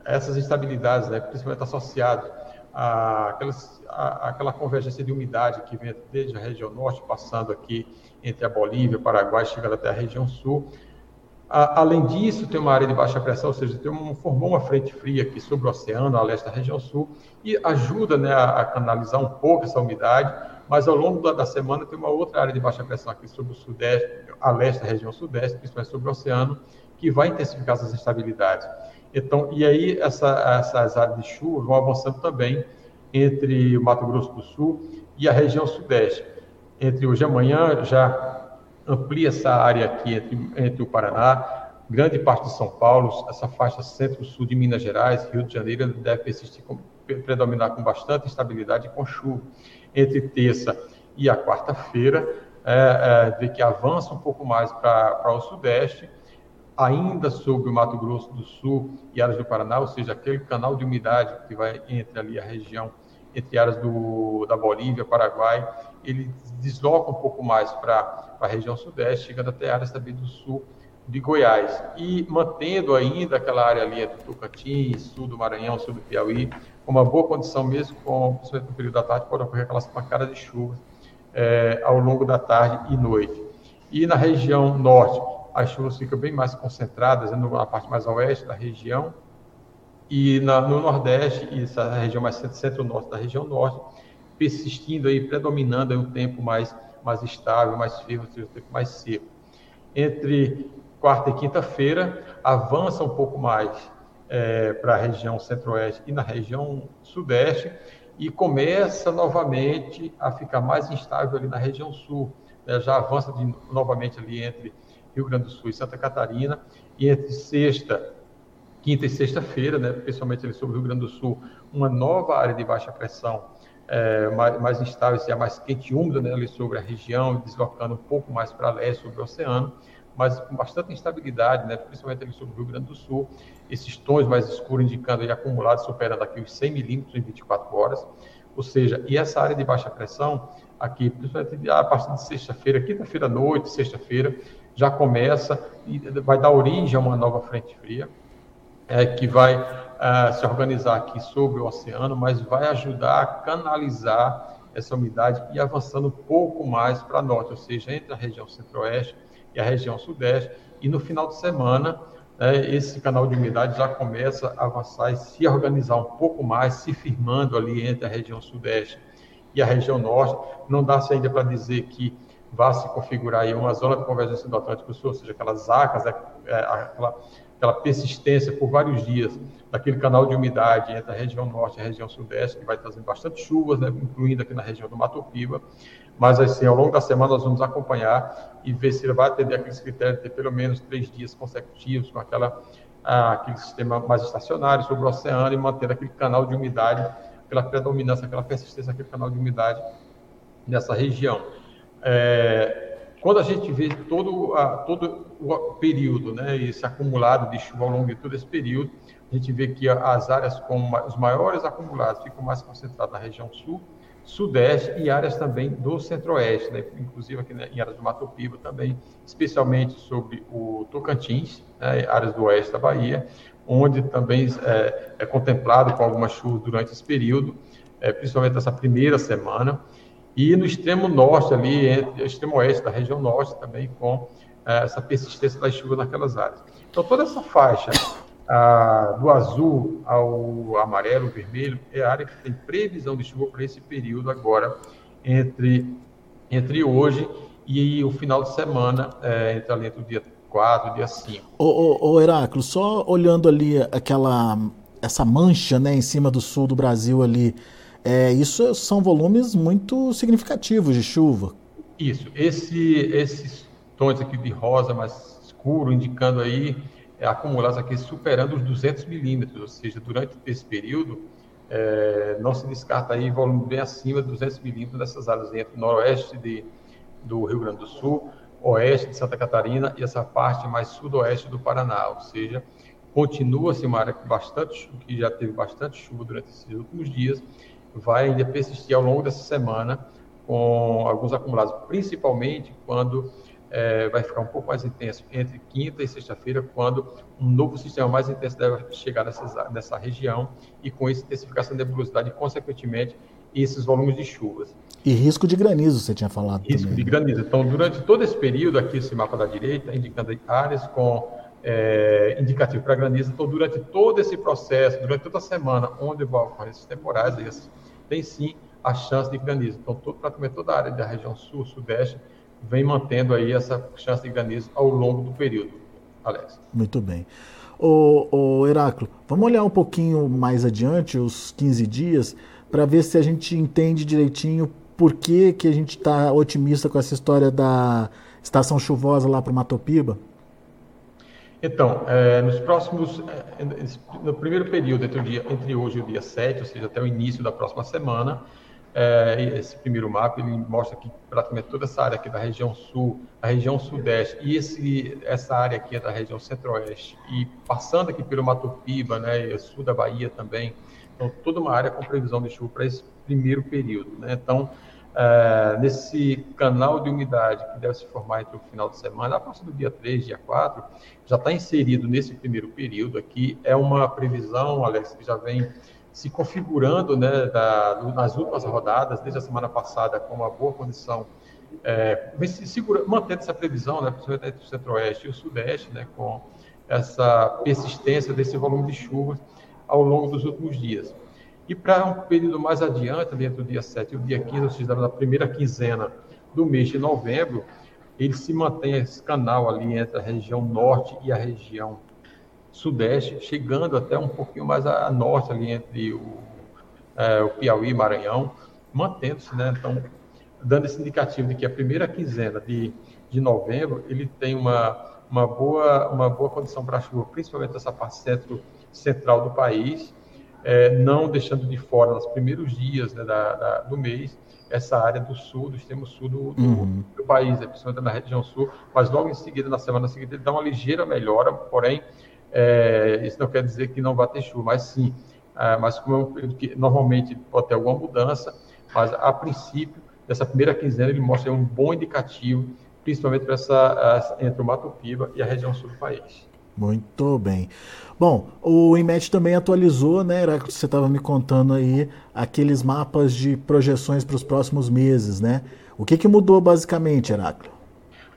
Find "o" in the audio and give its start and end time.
8.97-9.01, 15.67-15.69, 23.51-23.55, 26.07-26.11, 33.77-33.83, 40.83-40.85, 55.31-55.39, 57.69-57.73, 120.75-120.79, 129.21-129.23, 132.55-132.57, 151.61-151.65, 195.03-195.07, 205.39-205.75, 220.51-220.85, 248.03-248.11, 250.01-250.03, 250.91-250.95, 275.77-275.79, 339.51-339.55, 346.01-346.05, 347.01-347.07, 368.57-368.59, 384.63-384.67, 385.29-385.33, 394.17-394.19, 406.13-406.37, 407.41-407.49, 444.61-444.65, 448.61-448.97, 455.97-456.05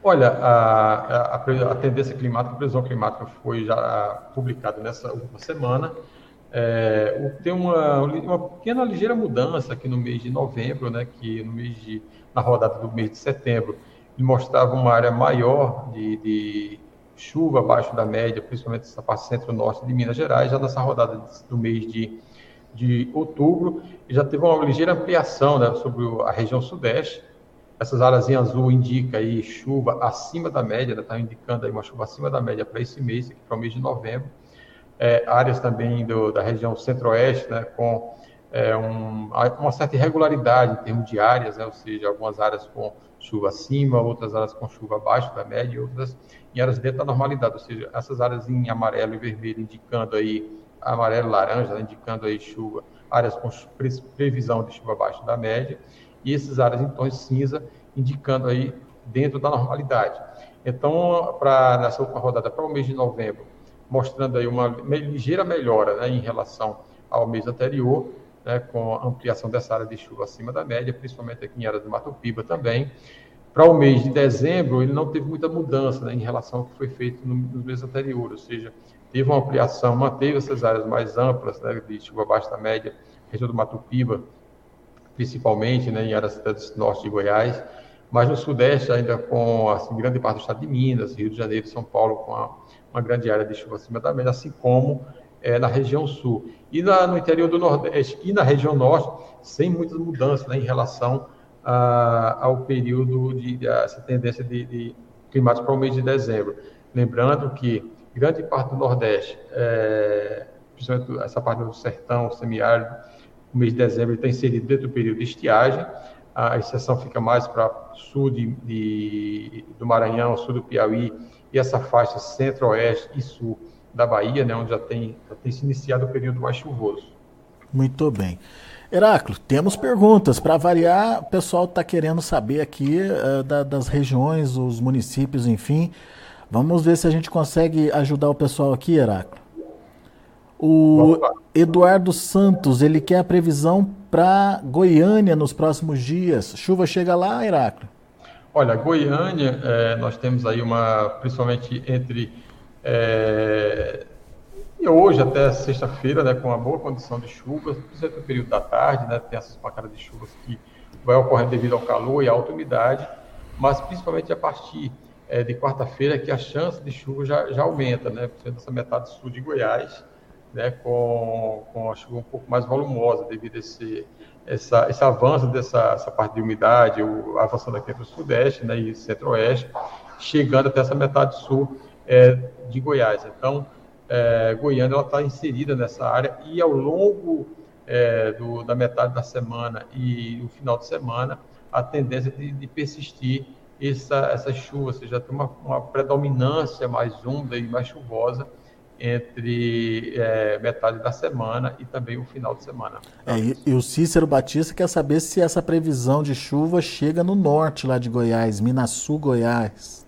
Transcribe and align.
Olha, 0.02 0.28
a, 0.28 0.94
a, 0.94 1.34
a, 1.34 1.74
tendência 1.74 2.14
climática, 2.14 2.54
a 2.54 2.58
previsão 2.58 2.82
climática 2.82 3.26
foi 3.42 3.64
já 3.64 4.30
publicada 4.34 4.80
nessa 4.80 5.10
última 5.10 5.38
semana, 5.38 5.92
é, 6.52 7.32
tem 7.42 7.52
uma, 7.52 8.02
uma 8.02 8.38
pequena 8.38 8.84
ligeira 8.84 9.14
mudança 9.14 9.72
aqui 9.72 9.88
no 9.88 9.96
mês 9.96 10.22
de 10.22 10.30
novembro, 10.30 10.90
né, 10.90 11.04
que 11.04 11.42
no 11.42 11.52
mês 11.52 11.76
de, 11.82 12.02
na 12.34 12.40
rodada 12.40 12.78
do 12.78 12.90
mês 12.92 13.10
de 13.10 13.18
setembro, 13.18 13.76
ele 14.16 14.26
mostrava 14.26 14.74
uma 14.74 14.92
área 14.92 15.10
maior 15.10 15.90
de, 15.92 16.16
de 16.18 16.80
chuva 17.16 17.60
abaixo 17.60 17.94
da 17.96 18.04
média, 18.04 18.42
principalmente 18.42 18.82
essa 18.82 19.02
parte 19.02 19.26
centro-norte 19.26 19.84
de 19.86 19.92
Minas 19.92 20.16
Gerais, 20.16 20.50
já 20.50 20.58
nessa 20.58 20.80
rodada 20.80 21.20
do 21.48 21.56
mês 21.56 21.90
de, 21.90 22.20
de 22.74 23.10
outubro, 23.14 23.82
já 24.08 24.22
teve 24.22 24.44
uma 24.44 24.64
ligeira 24.64 24.92
ampliação 24.92 25.58
né, 25.58 25.74
sobre 25.76 26.04
a 26.22 26.30
região 26.30 26.60
sudeste, 26.60 27.22
essas 27.78 28.00
áreas 28.00 28.28
em 28.28 28.34
azul 28.34 28.70
indicam 28.70 29.20
aí 29.20 29.42
chuva 29.42 29.98
acima 30.02 30.50
da 30.50 30.62
média, 30.62 30.98
está 30.98 31.14
né, 31.14 31.20
indicando 31.20 31.66
aí 31.66 31.72
uma 31.72 31.82
chuva 31.82 32.04
acima 32.04 32.30
da 32.30 32.40
média 32.40 32.64
para 32.64 32.80
esse 32.80 33.02
mês, 33.02 33.30
para 33.46 33.56
o 33.56 33.60
mês 33.60 33.72
de 33.72 33.80
novembro, 33.80 34.28
é, 34.98 35.24
áreas 35.26 35.60
também 35.60 36.04
do, 36.06 36.32
da 36.32 36.42
região 36.42 36.74
centro-oeste, 36.74 37.50
né, 37.50 37.64
com 37.64 38.14
é, 38.50 38.74
um, 38.76 39.30
uma 39.58 39.72
certa 39.72 39.96
irregularidade 39.96 40.80
em 40.80 40.84
termos 40.84 41.10
de 41.10 41.18
áreas, 41.18 41.56
né, 41.56 41.66
ou 41.66 41.72
seja, 41.72 42.08
algumas 42.08 42.40
áreas 42.40 42.66
com 42.66 42.92
chuva 43.26 43.48
acima, 43.48 44.00
outras 44.00 44.34
áreas 44.34 44.52
com 44.52 44.68
chuva 44.68 44.96
abaixo 44.96 45.34
da 45.34 45.44
média, 45.44 45.80
outras 45.80 46.16
em 46.54 46.60
áreas 46.60 46.78
dentro 46.78 46.98
da 46.98 47.04
normalidade, 47.04 47.54
ou 47.54 47.58
seja, 47.58 47.90
essas 47.92 48.20
áreas 48.20 48.48
em 48.48 48.70
amarelo 48.70 49.14
e 49.14 49.18
vermelho 49.18 49.60
indicando 49.60 50.16
aí, 50.16 50.50
amarelo 50.80 51.28
laranja, 51.28 51.74
né, 51.74 51.80
indicando 51.80 52.26
aí 52.26 52.38
chuva, 52.38 52.84
áreas 53.10 53.34
com 53.36 53.50
previsão 54.16 54.64
de 54.64 54.74
chuva 54.74 54.92
abaixo 54.92 55.24
da 55.26 55.36
média, 55.36 55.78
e 56.24 56.34
essas 56.34 56.58
áreas 56.58 56.80
em 56.80 56.88
tons 56.88 57.18
cinza 57.18 57.62
indicando 57.96 58.48
aí 58.48 58.72
dentro 59.06 59.38
da 59.38 59.50
normalidade. 59.50 60.20
Então, 60.64 61.36
para 61.38 61.78
nessa 61.78 62.02
última 62.02 62.20
rodada, 62.20 62.50
para 62.50 62.64
o 62.64 62.68
mês 62.68 62.86
de 62.86 62.94
novembro, 62.94 63.46
mostrando 63.90 64.38
aí 64.38 64.46
uma 64.46 64.68
ligeira 64.68 65.44
melhora 65.44 65.96
né, 65.96 66.08
em 66.08 66.20
relação 66.20 66.78
ao 67.10 67.26
mês 67.26 67.46
anterior, 67.46 68.08
né, 68.46 68.60
com 68.60 68.94
a 68.94 69.04
ampliação 69.04 69.50
dessa 69.50 69.74
área 69.74 69.86
de 69.86 69.96
chuva 69.96 70.24
acima 70.24 70.52
da 70.52 70.64
média, 70.64 70.94
principalmente 70.94 71.44
aqui 71.44 71.60
em 71.60 71.66
área 71.66 71.80
do 71.80 71.90
Mato 71.90 72.12
Piba 72.12 72.44
também. 72.44 72.92
Para 73.52 73.64
o 73.64 73.74
mês 73.74 74.04
de 74.04 74.10
dezembro, 74.10 74.82
ele 74.82 74.92
não 74.92 75.10
teve 75.10 75.26
muita 75.26 75.48
mudança 75.48 76.04
né, 76.04 76.14
em 76.14 76.20
relação 76.20 76.60
ao 76.60 76.64
que 76.66 76.76
foi 76.76 76.88
feito 76.88 77.26
no, 77.26 77.34
nos 77.34 77.64
meses 77.64 77.82
anteriores, 77.82 78.42
ou 78.42 78.46
seja, 78.46 78.72
teve 79.12 79.28
uma 79.28 79.38
ampliação, 79.38 79.96
manteve 79.96 80.36
essas 80.38 80.62
áreas 80.62 80.86
mais 80.86 81.18
amplas 81.18 81.60
né, 81.60 81.82
de 81.88 82.00
chuva 82.00 82.22
abaixo 82.22 82.48
da 82.48 82.56
média, 82.56 82.94
região 83.30 83.48
do 83.48 83.54
Mato 83.54 83.78
Piba, 83.90 84.22
principalmente 85.16 85.90
né, 85.90 86.04
em 86.04 86.14
áreas 86.14 86.38
do 86.38 86.78
norte 86.78 87.02
de 87.02 87.08
Goiás, 87.08 87.60
mas 88.10 88.28
no 88.28 88.36
sudeste 88.36 88.92
ainda 88.92 89.18
com 89.18 89.68
assim, 89.70 89.96
grande 89.96 90.20
parte 90.20 90.36
do 90.36 90.40
estado 90.42 90.60
de 90.60 90.66
Minas, 90.68 91.16
Rio 91.16 91.28
de 91.28 91.36
Janeiro, 91.36 91.66
São 91.66 91.82
Paulo 91.82 92.16
com 92.16 92.34
a 92.34 92.54
uma 92.92 93.02
grande 93.02 93.30
área 93.30 93.44
de 93.44 93.54
chuva 93.54 93.76
acima 93.76 94.00
da 94.00 94.14
média, 94.14 94.30
assim 94.30 94.50
como 94.50 95.04
é, 95.42 95.58
na 95.58 95.66
região 95.66 96.06
sul. 96.06 96.50
E 96.70 96.82
na, 96.82 97.06
no 97.06 97.16
interior 97.16 97.48
do 97.48 97.58
Nordeste 97.58 98.18
e 98.22 98.32
na 98.32 98.42
região 98.42 98.74
norte, 98.74 99.24
sem 99.42 99.70
muitas 99.70 99.98
mudanças 99.98 100.46
né, 100.46 100.56
em 100.56 100.62
relação 100.62 101.26
a, 101.64 102.44
ao 102.44 102.58
período 102.58 103.34
de, 103.34 103.56
de 103.56 103.66
essa 103.66 104.00
tendência 104.00 104.44
de, 104.44 104.64
de 104.64 104.96
para 105.42 105.72
o 105.72 105.76
mês 105.76 105.94
de 105.94 106.00
dezembro. 106.00 106.56
Lembrando 106.94 107.50
que 107.50 107.92
grande 108.14 108.42
parte 108.42 108.70
do 108.70 108.76
Nordeste, 108.76 109.38
é, 109.50 110.46
principalmente 110.74 111.22
essa 111.22 111.40
parte 111.40 111.62
do 111.62 111.74
sertão, 111.74 112.30
semiárido, 112.30 112.94
o 113.52 113.58
mês 113.58 113.72
de 113.72 113.78
dezembro 113.78 114.14
está 114.14 114.28
inserido 114.28 114.66
dentro 114.66 114.88
do 114.88 114.94
período 114.94 115.18
de 115.18 115.24
estiagem, 115.24 115.84
a 116.34 116.58
exceção 116.58 116.98
fica 117.00 117.20
mais 117.20 117.46
para 117.46 117.70
sul 117.94 118.30
de, 118.30 118.46
de, 118.62 119.64
do 119.78 119.86
Maranhão, 119.86 120.36
sul 120.36 120.54
do 120.54 120.62
Piauí 120.62 121.12
e 121.52 121.58
essa 121.58 121.80
faixa 121.80 122.18
centro-oeste 122.18 123.08
e 123.14 123.22
sul 123.22 123.58
da 123.96 124.06
Bahia, 124.06 124.44
né, 124.44 124.54
onde 124.54 124.68
já 124.68 124.78
tem, 124.78 125.16
já 125.26 125.34
tem 125.34 125.50
se 125.50 125.64
iniciado 125.64 126.04
o 126.04 126.08
período 126.08 126.38
mais 126.38 126.56
chuvoso. 126.56 127.08
Muito 127.72 128.10
bem. 128.10 128.38
Heráclito, 128.92 129.40
temos 129.40 129.74
perguntas. 129.74 130.38
Para 130.38 130.58
variar, 130.58 131.20
o 131.20 131.24
pessoal 131.24 131.64
está 131.64 131.82
querendo 131.82 132.20
saber 132.20 132.60
aqui 132.60 133.00
uh, 133.00 133.42
da, 133.42 133.62
das 133.62 133.88
regiões, 133.88 134.56
os 134.56 134.80
municípios, 134.80 135.46
enfim. 135.46 135.90
Vamos 136.50 136.84
ver 136.84 136.96
se 136.96 137.06
a 137.06 137.10
gente 137.10 137.30
consegue 137.30 137.90
ajudar 137.90 138.28
o 138.28 138.34
pessoal 138.34 138.72
aqui, 138.72 138.96
Heráclito. 138.96 139.44
O 140.58 141.18
Eduardo 141.54 142.12
Santos, 142.12 142.82
ele 142.82 143.00
quer 143.00 143.18
a 143.18 143.24
previsão 143.24 143.90
para 144.10 144.60
Goiânia 144.62 145.34
nos 145.34 145.52
próximos 145.52 146.00
dias. 146.00 146.52
Chuva 146.56 146.86
chega 146.86 147.14
lá, 147.14 147.44
Heráclito? 147.44 147.88
Olha, 148.54 148.74
Goiânia, 148.74 149.58
é, 149.62 149.96
nós 149.96 150.16
temos 150.16 150.46
aí 150.46 150.62
uma, 150.62 151.08
principalmente 151.20 151.82
entre 151.86 152.32
é, 152.88 154.06
hoje 154.88 155.20
até 155.20 155.50
sexta-feira, 155.50 156.22
né, 156.22 156.34
com 156.34 156.46
uma 156.46 156.56
boa 156.56 156.78
condição 156.78 157.18
de 157.18 157.26
chuva, 157.26 157.74
principalmente 157.74 158.20
no 158.20 158.22
período 158.22 158.48
da 158.48 158.60
tarde, 158.60 159.08
né, 159.08 159.18
tem 159.18 159.36
essas 159.36 159.56
pancadas 159.56 159.90
de 159.90 159.98
chuvas 159.98 160.30
que 160.44 160.56
vai 161.04 161.16
ocorrer 161.16 161.48
devido 161.48 161.74
ao 161.74 161.80
calor 161.80 162.22
e 162.22 162.28
à 162.28 162.32
alta 162.32 162.52
umidade, 162.52 163.06
mas 163.58 163.80
principalmente 163.80 164.32
a 164.32 164.36
partir 164.36 164.92
é, 165.28 165.42
de 165.42 165.52
quarta-feira 165.54 166.16
que 166.16 166.30
a 166.30 166.38
chance 166.38 166.80
de 166.80 166.92
chuva 166.92 167.24
já, 167.24 167.50
já 167.52 167.62
aumenta, 167.62 168.08
né, 168.08 168.28
principalmente 168.28 168.62
essa 168.62 168.70
metade 168.70 169.10
sul 169.10 169.30
de 169.30 169.40
Goiás, 169.40 170.04
né, 170.54 170.70
com, 170.70 171.66
com 171.72 171.90
a 171.90 171.96
chuva 171.96 172.18
um 172.18 172.22
pouco 172.22 172.48
mais 172.48 172.64
volumosa 172.64 173.24
devido 173.24 173.56
a 173.56 173.58
esse 173.58 174.06
essa, 174.46 174.88
esse 174.88 175.02
avanço 175.02 175.48
dessa 175.48 175.94
essa 175.94 176.08
parte 176.08 176.36
de 176.36 176.40
umidade, 176.40 177.02
o, 177.02 177.36
avançando 177.40 177.78
aqui 177.78 177.92
para 177.92 178.04
o 178.04 178.06
sudeste 178.06 178.64
né, 178.64 178.76
e 178.78 178.94
centro-oeste, 178.94 179.68
chegando 180.20 180.68
até 180.68 180.78
essa 180.78 180.94
metade 180.94 181.34
sul 181.40 181.76
é, 182.06 182.38
de 182.68 182.80
Goiás. 182.80 183.26
Então, 183.38 183.66
é, 184.08 184.54
Goiânia 184.54 185.00
está 185.00 185.22
inserida 185.22 185.74
nessa 185.74 186.06
área 186.06 186.38
e 186.46 186.60
ao 186.60 186.70
longo 186.70 187.46
é, 187.86 188.32
do, 188.32 188.62
da 188.62 188.74
metade 188.74 189.14
da 189.14 189.22
semana 189.22 189.86
e 189.94 190.40
o 190.44 190.48
final 190.48 190.78
de 190.78 190.86
semana, 190.86 191.38
a 191.70 191.82
tendência 191.82 192.30
de, 192.30 192.52
de 192.52 192.66
persistir 192.66 193.46
essa, 193.80 194.30
essa 194.32 194.52
chuva, 194.52 194.86
ou 194.86 194.92
seja, 194.92 195.20
tem 195.20 195.34
uma, 195.34 195.50
uma 195.64 195.80
predominância 195.80 196.88
mais 196.88 197.24
úmida 197.24 197.56
e 197.56 197.62
mais 197.62 197.88
chuvosa 197.88 198.46
entre 198.98 200.14
é, 200.16 200.58
metade 200.58 201.02
da 201.02 201.12
semana 201.12 201.76
e 201.78 201.84
também 201.84 202.16
o 202.16 202.24
final 202.24 202.54
de 202.54 202.64
semana. 202.64 202.96
É, 203.26 203.38
e, 203.38 203.56
e, 203.66 203.74
o 203.74 203.82
Cícero 203.82 204.26
Batista 204.26 204.72
quer 204.72 204.88
saber 204.88 205.20
se 205.20 205.40
essa 205.40 205.60
previsão 205.60 206.22
de 206.22 206.34
chuva 206.34 206.80
chega 206.80 207.22
no 207.22 207.34
norte 207.34 207.86
lá 207.86 207.98
de 207.98 208.08
Goiás, 208.08 208.58
Minasul, 208.58 209.18
Goiás. 209.18 210.05